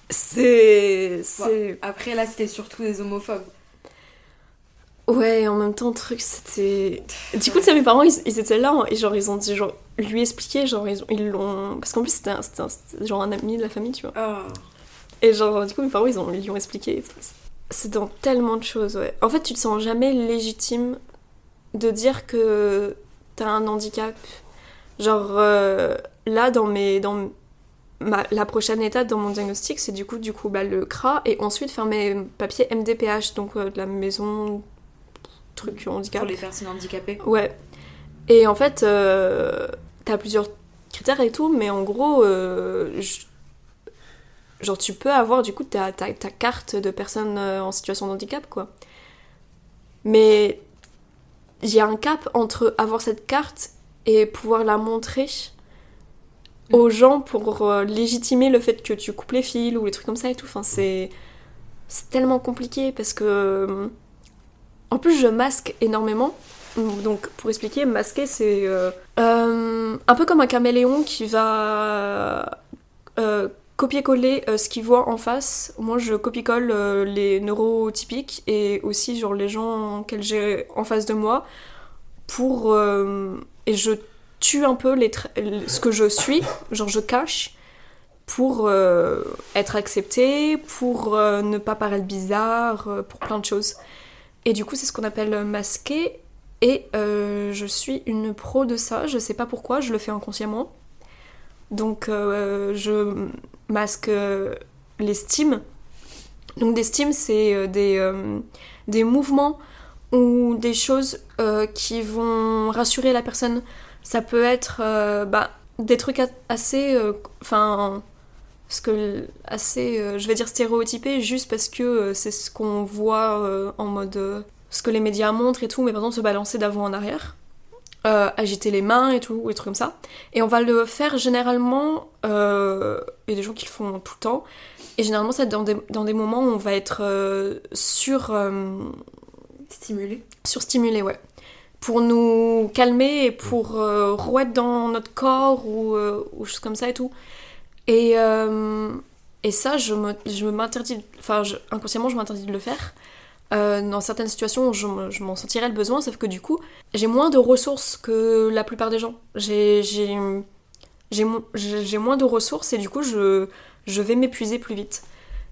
c'est 0.09 1.21
c'est 1.23 1.79
après 1.81 2.15
là 2.15 2.25
c'était 2.25 2.47
surtout 2.47 2.83
des 2.83 3.01
homophobes. 3.01 3.45
Ouais, 5.11 5.47
en 5.47 5.55
même 5.55 5.73
temps, 5.73 5.89
le 5.89 5.95
truc, 5.95 6.21
c'était. 6.21 7.03
Du 7.33 7.51
coup, 7.51 7.59
tu 7.59 7.65
sais, 7.65 7.73
mes 7.73 7.81
parents, 7.81 8.03
ils, 8.03 8.39
étaient 8.39 8.57
là, 8.57 8.71
hein, 8.71 8.85
et 8.89 8.95
genre, 8.95 9.13
ils 9.13 9.29
ont 9.29 9.35
dit, 9.35 9.55
genre, 9.55 9.73
lui 9.97 10.21
expliquer, 10.21 10.65
genre, 10.65 10.87
ils 10.87 11.27
l'ont. 11.27 11.77
Parce 11.79 11.91
qu'en 11.91 12.01
plus, 12.01 12.13
c'était 12.13 12.31
genre 13.05 13.21
un 13.21 13.31
ami 13.33 13.57
de 13.57 13.61
la 13.61 13.69
famille, 13.69 13.91
tu 13.91 14.07
vois. 14.07 14.13
Oh. 14.17 14.47
Et 15.21 15.33
genre, 15.33 15.65
du 15.65 15.73
coup, 15.73 15.81
mes 15.81 15.89
parents, 15.89 16.05
ils, 16.05 16.17
ont, 16.17 16.29
lui 16.29 16.49
ont 16.49 16.55
expliqué. 16.55 17.03
C'est 17.69 17.91
dans 17.91 18.07
tellement 18.21 18.55
de 18.55 18.63
choses, 18.63 18.95
ouais. 18.95 19.13
En 19.21 19.29
fait, 19.29 19.41
tu 19.41 19.53
te 19.53 19.59
sens 19.59 19.81
jamais 19.81 20.13
légitime 20.13 20.97
de 21.73 21.91
dire 21.91 22.25
que 22.25 22.95
t'as 23.35 23.49
un 23.49 23.67
handicap. 23.67 24.15
Genre, 24.97 25.31
euh, 25.31 25.97
là, 26.25 26.51
dans 26.51 26.67
mes. 26.67 27.01
Dans 27.01 27.31
ma, 27.99 28.23
la 28.31 28.45
prochaine 28.45 28.81
étape 28.81 29.07
dans 29.07 29.17
mon 29.17 29.31
diagnostic, 29.31 29.77
c'est 29.79 29.91
du 29.91 30.05
coup, 30.05 30.17
du 30.19 30.31
coup 30.31 30.49
bah, 30.49 30.63
le 30.63 30.85
CRA 30.85 31.21
et 31.25 31.37
ensuite 31.39 31.69
faire 31.69 31.85
mes 31.85 32.15
papiers 32.37 32.67
MDPH, 32.71 33.33
donc 33.35 33.55
euh, 33.55 33.69
de 33.69 33.77
la 33.77 33.85
maison 33.85 34.63
truc 35.55 35.83
handicap. 35.87 36.21
Pour 36.21 36.29
les 36.29 36.37
personnes 36.37 36.67
handicapées 36.67 37.19
Ouais. 37.25 37.55
Et 38.27 38.47
en 38.47 38.55
fait, 38.55 38.83
euh, 38.83 39.67
t'as 40.05 40.17
plusieurs 40.17 40.47
critères 40.91 41.19
et 41.21 41.31
tout, 41.31 41.49
mais 41.49 41.69
en 41.69 41.83
gros, 41.83 42.23
euh, 42.23 43.01
genre 44.61 44.77
tu 44.77 44.93
peux 44.93 45.11
avoir 45.11 45.41
du 45.41 45.53
coup 45.53 45.63
ta, 45.63 45.91
ta, 45.91 46.13
ta 46.13 46.29
carte 46.29 46.75
de 46.75 46.91
personne 46.91 47.37
euh, 47.37 47.63
en 47.63 47.71
situation 47.71 48.07
de 48.07 48.13
handicap, 48.13 48.47
quoi. 48.49 48.69
Mais 50.03 50.61
il 51.61 51.69
y 51.69 51.79
a 51.79 51.85
un 51.85 51.95
cap 51.95 52.29
entre 52.33 52.73
avoir 52.77 53.01
cette 53.01 53.27
carte 53.27 53.71
et 54.05 54.25
pouvoir 54.25 54.63
la 54.63 54.77
montrer 54.77 55.27
mm. 56.69 56.75
aux 56.75 56.89
gens 56.89 57.21
pour 57.21 57.71
légitimer 57.87 58.49
le 58.49 58.59
fait 58.59 58.81
que 58.81 58.93
tu 58.93 59.13
coupes 59.13 59.31
les 59.31 59.43
fils 59.43 59.77
ou 59.77 59.85
les 59.85 59.91
trucs 59.91 60.05
comme 60.05 60.15
ça 60.15 60.29
et 60.29 60.35
tout. 60.35 60.45
Enfin, 60.45 60.63
c'est 60.63 61.09
c'est 61.87 62.09
tellement 62.09 62.39
compliqué 62.39 62.93
parce 62.93 63.11
que 63.11 63.91
en 64.91 64.97
plus, 64.97 65.17
je 65.19 65.27
masque 65.27 65.73
énormément. 65.81 66.35
Donc, 66.77 67.27
pour 67.29 67.49
expliquer, 67.49 67.85
masquer, 67.85 68.25
c'est 68.25 68.67
euh, 68.67 68.91
euh, 69.19 69.97
un 70.07 70.15
peu 70.15 70.25
comme 70.25 70.41
un 70.41 70.47
caméléon 70.47 71.03
qui 71.03 71.25
va. 71.25 72.59
Euh, 73.19 73.47
copier-coller 73.77 74.43
ce 74.57 74.69
qu'ils 74.69 74.83
voient 74.83 75.09
en 75.09 75.17
face. 75.17 75.73
Moi, 75.79 75.97
je 75.97 76.13
copie-colle 76.13 76.71
les 77.07 77.39
neurotypiques 77.39 78.43
et 78.45 78.79
aussi 78.83 79.19
genre 79.19 79.33
les 79.33 79.49
gens 79.49 80.03
que 80.03 80.21
j'ai 80.21 80.67
en 80.75 80.83
face 80.83 81.07
de 81.07 81.15
moi 81.15 81.47
pour 82.27 82.77
et 82.77 83.73
je 83.73 83.91
tue 84.39 84.65
un 84.65 84.75
peu 84.75 84.93
les 84.93 85.09
ce 85.65 85.79
que 85.79 85.89
je 85.89 86.07
suis, 86.07 86.43
genre 86.71 86.89
je 86.89 86.99
cache 86.99 87.55
pour 88.27 88.71
être 89.55 89.75
accepté, 89.75 90.57
pour 90.57 91.15
ne 91.15 91.57
pas 91.57 91.73
paraître 91.73 92.05
bizarre, 92.05 92.87
pour 93.09 93.19
plein 93.19 93.39
de 93.39 93.45
choses. 93.45 93.77
Et 94.45 94.53
du 94.53 94.65
coup, 94.65 94.75
c'est 94.75 94.85
ce 94.85 94.93
qu'on 94.93 95.03
appelle 95.03 95.43
masquer. 95.45 96.19
Et 96.61 96.85
je 96.93 97.65
suis 97.67 98.03
une 98.05 98.33
pro 98.33 98.65
de 98.65 98.75
ça, 98.75 99.07
je 99.07 99.17
sais 99.17 99.33
pas 99.33 99.45
pourquoi, 99.45 99.81
je 99.81 99.91
le 99.91 99.97
fais 99.97 100.11
inconsciemment. 100.11 100.71
Donc, 101.71 102.05
je 102.07 103.27
masque 103.67 104.11
l'estime. 104.99 105.61
Donc, 106.57 106.75
des 106.75 106.83
stimes, 106.83 107.13
c'est 107.13 107.67
des, 107.67 108.11
des 108.87 109.03
mouvements 109.03 109.57
ou 110.11 110.55
des 110.55 110.73
choses 110.73 111.19
qui 111.73 112.01
vont 112.01 112.69
rassurer 112.69 113.13
la 113.13 113.23
personne. 113.23 113.63
Ça 114.03 114.21
peut 114.21 114.43
être 114.43 114.77
bah, 115.25 115.49
des 115.79 115.97
trucs 115.97 116.21
assez. 116.49 116.95
Enfin 117.41 118.03
parce 118.71 118.79
que 118.79 119.27
assez, 119.43 119.99
euh, 119.99 120.17
je 120.17 120.29
vais 120.29 120.33
dire 120.33 120.47
stéréotypé, 120.47 121.19
juste 121.19 121.49
parce 121.49 121.67
que 121.67 121.83
euh, 121.83 122.13
c'est 122.13 122.31
ce 122.31 122.49
qu'on 122.49 122.85
voit 122.85 123.41
euh, 123.41 123.73
en 123.77 123.83
mode 123.83 124.45
ce 124.69 124.81
que 124.81 124.89
les 124.89 125.01
médias 125.01 125.33
montrent 125.33 125.63
et 125.63 125.67
tout, 125.67 125.83
mais 125.83 125.91
par 125.91 125.99
exemple 125.99 126.15
se 126.15 126.21
balancer 126.21 126.57
d'avant 126.57 126.85
en 126.85 126.93
arrière, 126.93 127.35
agiter 128.05 128.71
les 128.71 128.81
mains 128.81 129.11
et 129.11 129.19
tout, 129.19 129.49
et 129.49 129.53
trucs 129.53 129.65
comme 129.65 129.75
ça. 129.75 129.97
Et 130.31 130.41
on 130.41 130.47
va 130.47 130.61
le 130.61 130.85
faire 130.85 131.17
généralement, 131.17 132.07
il 132.23 132.29
y 132.29 133.33
a 133.33 133.35
des 133.35 133.43
gens 133.43 133.51
qui 133.51 133.65
le 133.65 133.71
font 133.71 133.99
tout 133.99 134.13
le 134.15 134.21
temps, 134.21 134.45
et 134.97 135.03
généralement 135.03 135.33
c'est 135.33 135.47
dans 135.47 135.63
des, 135.63 135.75
dans 135.89 136.05
des 136.05 136.13
moments 136.13 136.39
où 136.39 136.51
on 136.51 136.55
va 136.55 136.71
être 136.71 137.01
sur... 137.73 138.33
stimulé 139.67 140.23
Surstimulé, 140.45 141.01
ouais 141.01 141.19
pour 141.81 141.99
nous 141.99 142.69
calmer 142.75 143.25
et 143.25 143.31
pour 143.31 143.81
euh, 143.81 144.15
dans 144.53 144.87
notre 144.87 145.11
corps 145.13 145.67
ou, 145.67 145.97
ou 145.97 146.45
choses 146.45 146.59
comme 146.59 146.75
ça 146.75 146.87
et 146.87 146.93
tout. 146.93 147.11
Et, 147.91 148.13
euh, 148.15 148.93
et 149.43 149.51
ça, 149.51 149.77
je 149.77 149.93
m'interdis, 150.45 150.95
me, 150.95 151.01
enfin, 151.19 151.43
inconsciemment, 151.71 152.07
je 152.07 152.15
m'interdis 152.15 152.45
de 152.45 152.53
le 152.53 152.59
faire. 152.59 152.93
Euh, 153.53 153.81
dans 153.81 153.99
certaines 153.99 154.29
situations, 154.29 154.71
je, 154.71 154.87
je 155.09 155.23
m'en 155.25 155.35
sentirais 155.35 155.67
le 155.67 155.73
besoin, 155.73 155.99
sauf 155.99 156.15
que 156.15 156.25
du 156.25 156.39
coup, 156.39 156.57
j'ai 156.93 157.07
moins 157.07 157.29
de 157.29 157.37
ressources 157.37 157.97
que 157.97 158.47
la 158.47 158.63
plupart 158.63 158.91
des 158.91 158.97
gens. 158.97 159.15
J'ai 159.35 160.15
moins 160.15 162.15
de 162.15 162.23
ressources 162.23 162.71
et 162.71 162.77
du 162.77 162.87
coup, 162.87 163.03
je, 163.03 163.47
je 163.87 164.01
vais 164.01 164.15
m'épuiser 164.15 164.57
plus 164.57 164.75
vite. 164.75 165.03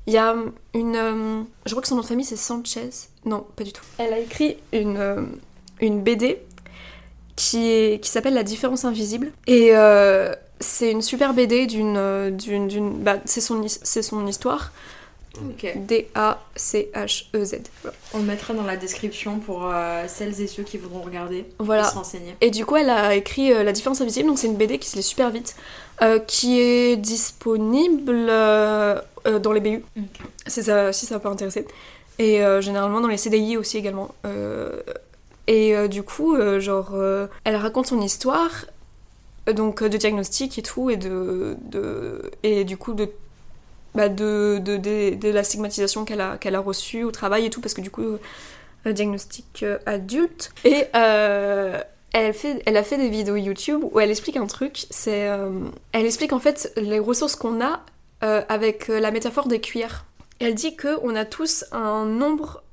Il 0.07 0.13
y 0.13 0.17
a 0.17 0.33
une. 0.73 0.95
Euh, 0.95 1.41
je 1.65 1.71
crois 1.71 1.81
que 1.81 1.89
son 1.89 1.95
nom 1.95 2.01
de 2.01 2.07
famille 2.07 2.25
c'est 2.25 2.37
Sanchez. 2.37 2.89
Non, 3.25 3.45
pas 3.57 3.65
du 3.65 3.73
tout. 3.73 3.83
Elle 3.97 4.13
a 4.13 4.19
écrit 4.19 4.55
une, 4.71 5.27
une 5.81 6.01
BD 6.01 6.41
qui 7.35 7.99
s'appelle 8.03 8.33
La 8.33 8.43
différence 8.43 8.85
invisible. 8.85 9.33
Et 9.45 9.73
c'est 10.59 10.91
une 10.91 11.01
super 11.01 11.33
BD 11.33 11.65
d'une. 11.67 11.95
Euh, 11.97 12.29
d'une, 12.31 12.99
bah, 13.01 13.17
c'est, 13.25 13.41
son, 13.41 13.65
c'est 13.67 14.01
son 14.01 14.25
histoire. 14.27 14.71
D-A-C-H-E-Z. 15.75 17.55
On 18.13 18.17
le 18.17 18.23
mettra 18.23 18.53
dans 18.53 18.63
la 18.63 18.75
description 18.75 19.39
pour 19.39 19.69
euh, 19.71 20.03
celles 20.07 20.41
et 20.41 20.47
ceux 20.47 20.63
qui 20.63 20.77
voudront 20.77 21.01
regarder 21.01 21.45
voilà. 21.59 21.83
et 21.83 21.85
se 21.85 21.93
renseigner. 21.93 22.35
Et 22.41 22.51
du 22.51 22.65
coup, 22.65 22.75
elle 22.75 22.89
a 22.89 23.15
écrit 23.15 23.53
euh, 23.53 23.63
La 23.63 23.71
différence 23.71 24.01
invisible, 24.01 24.27
donc 24.27 24.37
c'est 24.37 24.47
une 24.47 24.57
BD 24.57 24.79
qui 24.79 24.89
se 24.89 24.97
lit 24.97 25.03
super 25.03 25.29
vite, 25.29 25.55
qui 26.27 26.59
est 26.59 26.97
disponible 26.97 28.25
dans 28.27 29.51
les 29.53 29.59
BU, 29.61 29.85
si, 30.47 30.63
ça, 30.63 30.91
si 30.91 31.05
ça 31.05 31.19
peut 31.19 31.29
intéresser. 31.29 31.65
Et 32.17 32.41
généralement 32.59 32.99
dans 32.99 33.07
les 33.07 33.17
CDI 33.17 33.55
aussi 33.55 33.77
également. 33.77 34.13
et 35.47 35.87
du 35.87 36.03
coup, 36.03 36.35
genre, 36.59 36.95
elle 37.45 37.55
raconte 37.55 37.87
son 37.87 38.01
histoire 38.01 38.65
donc 39.53 39.83
de 39.83 39.97
diagnostic 39.97 40.57
et 40.57 40.61
tout, 40.61 40.89
et 40.89 40.97
de, 40.97 41.57
de 41.61 42.31
et 42.43 42.63
du 42.63 42.77
coup 42.77 42.93
de 42.93 43.09
bah 43.95 44.09
de, 44.09 44.59
de, 44.59 44.77
de, 44.77 45.29
la 45.29 45.43
stigmatisation 45.43 46.05
qu'elle 46.05 46.21
a, 46.21 46.37
qu'elle 46.37 46.55
a 46.55 46.59
reçue 46.59 47.03
au 47.03 47.11
travail 47.11 47.45
et 47.45 47.49
tout, 47.49 47.59
parce 47.59 47.73
que 47.73 47.81
du 47.81 47.89
coup, 47.89 48.17
euh, 48.85 48.93
diagnostic 48.93 49.63
euh, 49.63 49.77
adulte. 49.85 50.51
Et 50.63 50.85
euh, 50.95 51.81
elle, 52.13 52.33
fait, 52.33 52.61
elle 52.65 52.77
a 52.77 52.83
fait 52.83 52.97
des 52.97 53.09
vidéos 53.09 53.35
YouTube 53.35 53.83
où 53.91 53.99
elle 53.99 54.11
explique 54.11 54.37
un 54.37 54.47
truc, 54.47 54.85
c'est... 54.89 55.29
elle 55.91 56.05
explique 56.05 56.33
en 56.33 56.39
fait 56.39 56.71
les 56.75 56.99
ressources 56.99 57.35
qu'on 57.35 57.61
a 57.61 57.81
avec 58.21 58.87
la 58.87 59.11
métaphore 59.11 59.47
des 59.47 59.61
cuillères. 59.61 60.05
Elle 60.39 60.55
dit 60.55 60.75
qu'on 60.75 61.15
a 61.15 61.25
tous 61.25 61.65
un 61.71 62.05
nombre 62.05 62.63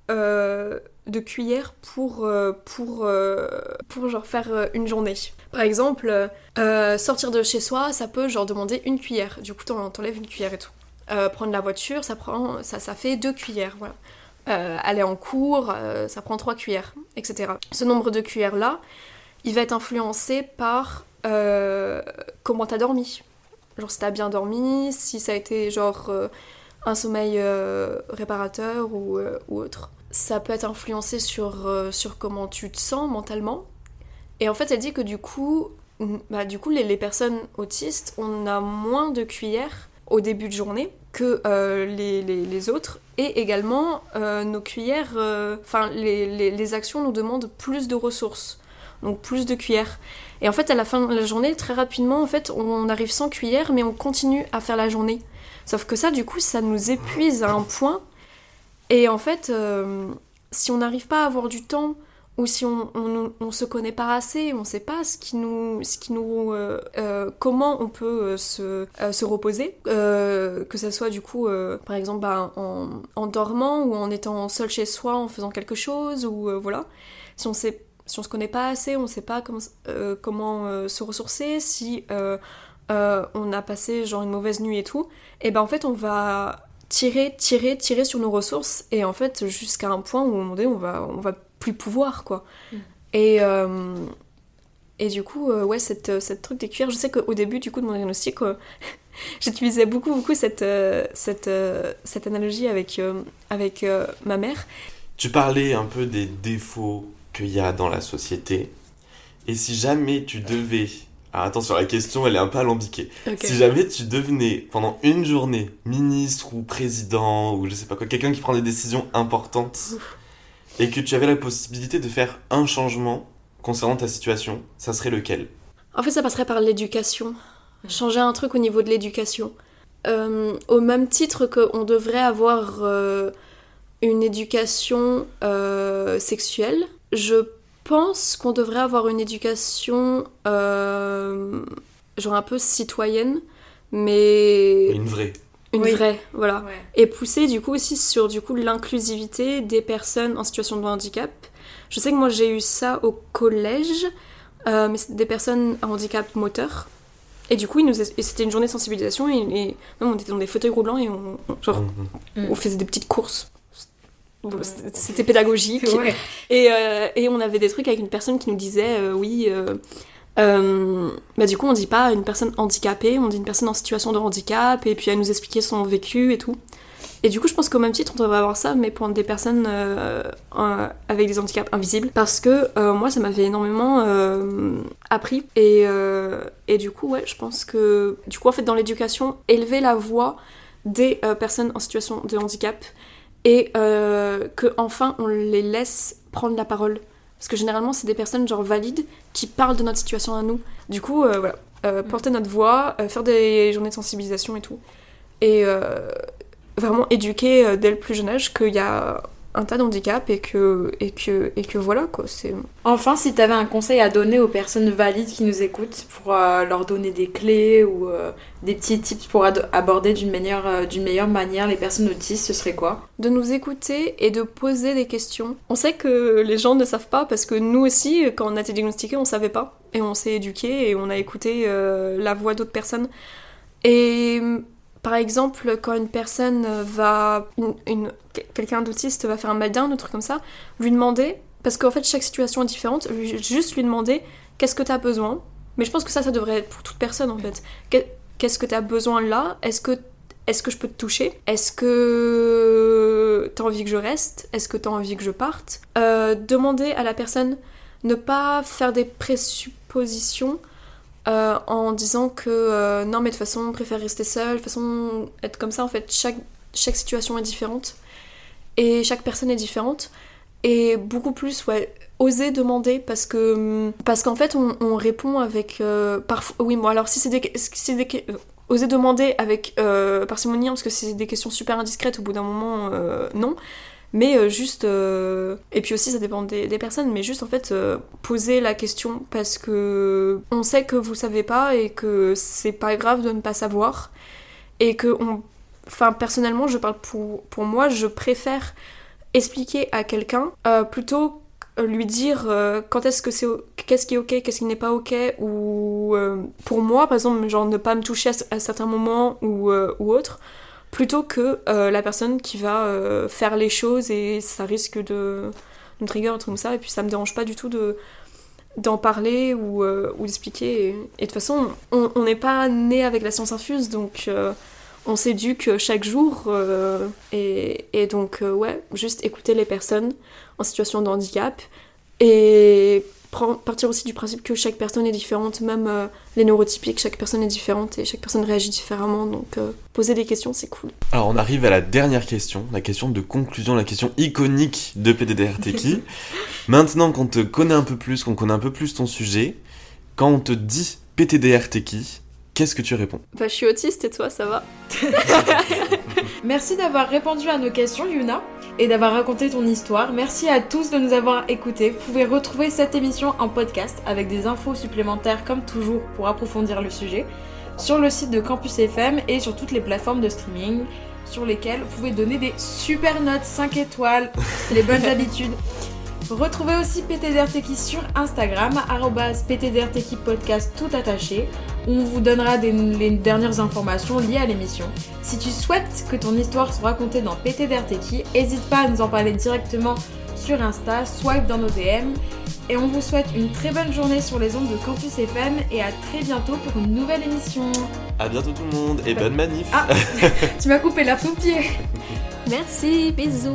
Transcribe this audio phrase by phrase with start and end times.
[1.07, 2.29] de cuillères pour,
[2.65, 3.09] pour,
[3.89, 5.15] pour genre faire une journée.
[5.57, 9.39] Par exemple, euh, sortir de chez soi, ça peut genre demander une cuillère.
[9.41, 10.71] Du coup, t'enlèves une cuillère et tout.
[11.11, 13.95] Euh, prendre la voiture, ça prend, ça, ça fait deux cuillères, voilà.
[14.49, 15.75] Euh, aller en cours,
[16.09, 17.55] ça prend trois cuillères, etc.
[17.73, 18.81] Ce nombre de cuillères là,
[19.45, 21.07] il va être influencé par
[22.43, 23.23] comment t'as dormi.
[23.79, 26.11] Genre si t'as bien dormi, si ça a été genre
[26.85, 27.41] un sommeil
[28.11, 29.91] réparateur ou, autre.
[30.11, 33.67] Ça peut être influencé sur, sur comment tu te sens mentalement
[34.41, 35.69] et en fait, elle dit que du coup,
[36.31, 40.93] bah, du coup les, personnes autistes, on a moins de cuillères au début de journée
[41.13, 43.01] que euh, les, les, autres.
[43.17, 48.61] Et également, euh, nos cuillères, euh, enfin, les, les, actions nous demandent plus de ressources,
[49.03, 49.99] donc plus de cuillères.
[50.43, 53.11] Et en fait, à la fin de la journée, très rapidement, en fait, on arrive
[53.11, 55.21] sans cuillère, mais on continue à faire la journée.
[55.65, 58.03] Sauf que ça, du coup, ça nous épuise à un point.
[58.91, 59.53] Et en fait,
[60.51, 61.97] si on n'arrive pas à avoir du temps
[62.39, 62.91] ou si on,
[63.41, 66.83] on, se connaît pas assez, on sait pas ce qui nous, ce qui nous, euh,
[66.99, 71.49] euh, comment on peut euh, se, se reposer, que ça soit du coup,
[71.87, 76.27] par exemple, bah, en, dormant ou en étant seul chez soi, en faisant quelque chose,
[76.27, 76.85] ou voilà.
[77.37, 79.43] Si on sait, si on se connaît pas assez, on sait pas
[80.21, 82.05] comment se ressourcer, si
[82.91, 85.09] on a passé genre une mauvaise nuit et tout,
[85.41, 89.47] et ben en fait on va tirer, tirer, tirer sur nos ressources et en fait
[89.47, 92.45] jusqu'à un point où on va, on va plus pouvoir, quoi.
[92.73, 92.77] Mm.
[93.13, 93.97] Et, euh,
[94.99, 97.71] et du coup, euh, ouais, cette, cette truc des cuillères, je sais qu'au début, du
[97.71, 98.55] coup, de mon diagnostic, euh,
[99.41, 100.65] j'utilisais beaucoup, beaucoup cette,
[101.15, 101.51] cette,
[102.05, 103.01] cette analogie avec,
[103.51, 103.87] avec
[104.25, 104.67] ma mère.
[105.17, 108.71] Tu parlais un peu des défauts qu'il y a dans la société.
[109.47, 110.89] Et si jamais tu devais
[111.37, 113.11] alors attention, la question elle est un peu alambiquée.
[113.37, 118.07] Si jamais tu devenais pendant une journée ministre ou président ou je sais pas quoi,
[118.07, 119.79] quelqu'un qui prend des décisions importantes,
[120.79, 123.29] et que tu avais la possibilité de faire un changement
[123.61, 125.49] concernant ta situation, ça serait lequel?
[125.95, 127.35] En fait, ça passerait par l'éducation.
[127.87, 129.53] Changer un truc au niveau de l'éducation.
[130.07, 133.31] Euh, au même titre qu'on devrait avoir euh,
[134.01, 137.47] une éducation euh, sexuelle, je
[137.87, 140.25] pense qu'on devrait avoir une éducation
[142.19, 143.41] genre un peu citoyenne,
[143.93, 144.89] mais...
[144.91, 145.33] Une vraie.
[145.73, 145.93] une Oui.
[145.93, 146.61] vraie, voilà.
[146.65, 146.73] Ouais.
[146.95, 151.31] Et pousser du coup aussi sur du coup l'inclusivité des personnes en situation de handicap.
[151.91, 154.07] Je sais que moi j'ai eu ça au collège,
[154.67, 156.89] euh, mais c'était des personnes à handicap moteur.
[157.49, 159.37] Et du coup, ils nous et c'était une journée de sensibilisation et,
[159.69, 161.83] et on était dans des fauteuils roulants et on, on- genre,
[162.37, 162.49] Mhm.
[162.51, 163.53] on faisait des petites courses.
[164.93, 165.89] C'était- pédagogique.
[165.97, 166.15] Ouais.
[166.51, 169.47] Et, euh, et on avait des trucs avec une personne qui nous disait euh, oui.
[169.49, 169.75] euh,
[170.39, 173.75] euh, bah du coup, on dit pas une personne handicapée, on dit une personne en
[173.75, 176.57] situation de handicap, et puis elle nous expliquait son vécu et tout.
[177.23, 179.25] Et du coup, je pense qu'au même titre, on devrait avoir ça, mais pour des
[179.25, 180.23] personnes euh,
[180.59, 182.11] euh, avec des handicaps invisibles.
[182.13, 184.05] Parce que euh, moi, ça m'avait énormément
[185.11, 185.45] appris.
[185.57, 185.87] Et,
[186.69, 189.95] et du coup, ouais, je pense que, du coup, en fait, dans l'éducation, élever la
[189.97, 190.37] voix
[190.85, 192.77] des personnes en situation de handicap
[193.47, 196.99] et euh, que enfin on les laisse prendre la parole.
[197.39, 200.61] Parce que généralement, c'est des personnes genre valides qui parlent de notre situation à nous.
[200.91, 204.61] Du coup, euh, voilà, Euh, porter notre voix, euh, faire des journées de sensibilisation et
[204.61, 204.81] tout.
[205.41, 205.65] Et
[206.77, 209.23] vraiment éduquer dès le plus jeune âge qu'il y a
[209.57, 212.27] un tas d'handicaps et que, et, que, et que voilà quoi.
[212.29, 212.55] C'est...
[212.85, 216.35] Enfin, si tu avais un conseil à donner aux personnes valides qui nous écoutent pour
[216.35, 218.31] euh, leur donner des clés ou euh,
[218.63, 222.47] des petits tips pour ad- aborder d'une meilleure, euh, d'une meilleure manière les personnes autistes,
[222.47, 223.09] ce serait quoi?
[223.19, 225.57] De nous écouter et de poser des questions.
[225.69, 228.61] On sait que les gens ne savent pas parce que nous aussi, quand on a
[228.61, 229.81] été diagnostiqué, on savait pas.
[229.95, 233.09] Et on s'est éduqué et on a écouté la voix d'autres personnes.
[233.83, 234.43] Et
[235.07, 237.47] par exemple, quand une personne va.
[237.87, 238.11] une-
[238.55, 240.41] quelqu'un d'autiste va faire un mal d'un, un truc comme ça,
[240.81, 241.37] lui demander.
[241.63, 243.07] Parce qu'en fait, chaque situation est différente,
[243.41, 244.21] juste lui demander
[244.59, 245.41] qu'est-ce que tu as besoin?
[245.77, 247.63] Mais je pense que ça, ça devrait être pour toute personne en fait.
[247.89, 249.59] Qu'est- Qu'est-ce que tu as besoin là?
[249.63, 249.93] Est-ce que
[250.49, 251.41] est-ce que je peux te toucher?
[251.47, 254.49] Est-ce que t'as envie que je reste?
[254.53, 255.81] Est-ce que t'as envie que je parte?
[255.99, 257.57] Euh, Demander à la personne,
[258.03, 260.59] ne pas faire des présuppositions
[261.29, 264.55] euh, en disant que euh, non mais de toute façon on préfère rester seul, de
[264.55, 266.37] toute façon être comme ça en fait chaque,
[266.73, 267.97] chaque situation est différente.
[268.77, 270.11] Et chaque personne est différente.
[270.63, 275.81] Et beaucoup plus ouais oser demander parce que parce qu'en fait on, on répond avec
[275.81, 276.21] euh,
[276.59, 278.35] oui moi alors si c'est des, si des euh,
[278.69, 279.75] oser demander avec
[280.29, 282.91] parcimonie parce que c'est des questions super indiscrètes au bout d'un moment
[283.35, 283.57] non
[284.17, 287.71] mais euh, juste euh, et puis aussi ça dépend des, personnes mais juste en fait
[287.71, 292.73] euh, poser la question parce que on sait que vous savez pas et que c'est
[292.73, 294.11] pas grave de ne pas savoir
[294.81, 295.43] et que on
[295.87, 298.75] enfin personnellement je parle pour pour moi je préfère
[299.35, 301.43] expliquer à quelqu'un euh, plutôt
[301.77, 302.49] lui dire
[302.89, 306.17] quand est-ce que c'est qu'est-ce qui est ok qu'est-ce qui n'est pas ok ou
[306.65, 310.15] pour moi par exemple genre ne pas me toucher à, à certains moments ou, ou
[310.15, 310.41] autre
[310.91, 315.51] plutôt que euh, la personne qui va euh, faire les choses et ça risque de
[316.01, 316.75] me trigger un comme ça.
[316.75, 317.97] Et puis ça me dérange pas du tout de
[318.77, 320.89] d'en parler ou, euh, d'expliquer.
[320.89, 324.31] Et, de toute façon on n'est pas né avec la science infuse donc
[325.07, 326.53] on s'éduque chaque jour
[327.33, 330.13] et, et donc ouais juste écouter les personnes
[330.59, 331.63] en situation de handicap
[333.31, 337.43] partir aussi du principe que chaque personne est différente même euh, les neurotypiques chaque personne
[337.43, 341.29] est différente et chaque personne réagit différemment donc euh, poser des questions c'est cool Alors
[341.29, 345.59] on arrive à la dernière question, la question de conclusion, la question iconique de PDDR
[345.61, 346.03] Techie.
[346.69, 349.57] Maintenant qu'on te connaît un peu plus, qu'on connaît un peu plus ton sujet,
[350.17, 352.21] quand on te dit PTDR Techie,
[352.57, 353.21] qu'est-ce que tu réponds?
[353.39, 354.65] Bah je suis autiste et toi ça va
[356.45, 358.43] Merci d'avoir répondu à nos questions, Yuna,
[358.79, 360.13] et d'avoir raconté ton histoire.
[360.13, 361.91] Merci à tous de nous avoir écoutés.
[361.91, 366.81] Vous pouvez retrouver cette émission en podcast avec des infos supplémentaires, comme toujours, pour approfondir
[366.81, 367.27] le sujet,
[367.77, 370.85] sur le site de Campus FM et sur toutes les plateformes de streaming
[371.25, 374.33] sur lesquelles vous pouvez donner des super notes 5 étoiles,
[374.73, 375.53] les bonnes habitudes.
[376.31, 381.49] Retrouvez aussi PTDR Techie sur Instagram, arrobase PTDR Techie Podcast tout attaché,
[381.87, 384.87] on vous donnera des, les dernières informations liées à l'émission.
[385.23, 389.01] Si tu souhaites que ton histoire soit racontée dans PTDR Techie, n'hésite pas à nous
[389.01, 389.95] en parler directement
[390.37, 392.15] sur Insta, swipe dans nos DM.
[392.69, 395.83] Et on vous souhaite une très bonne journée sur les ondes de Campus FM et
[395.83, 397.71] à très bientôt pour une nouvelle émission.
[398.19, 399.87] À bientôt tout le monde et bonne manif Ah.
[400.61, 401.57] Tu m'as coupé la pied
[402.49, 403.55] merci bisous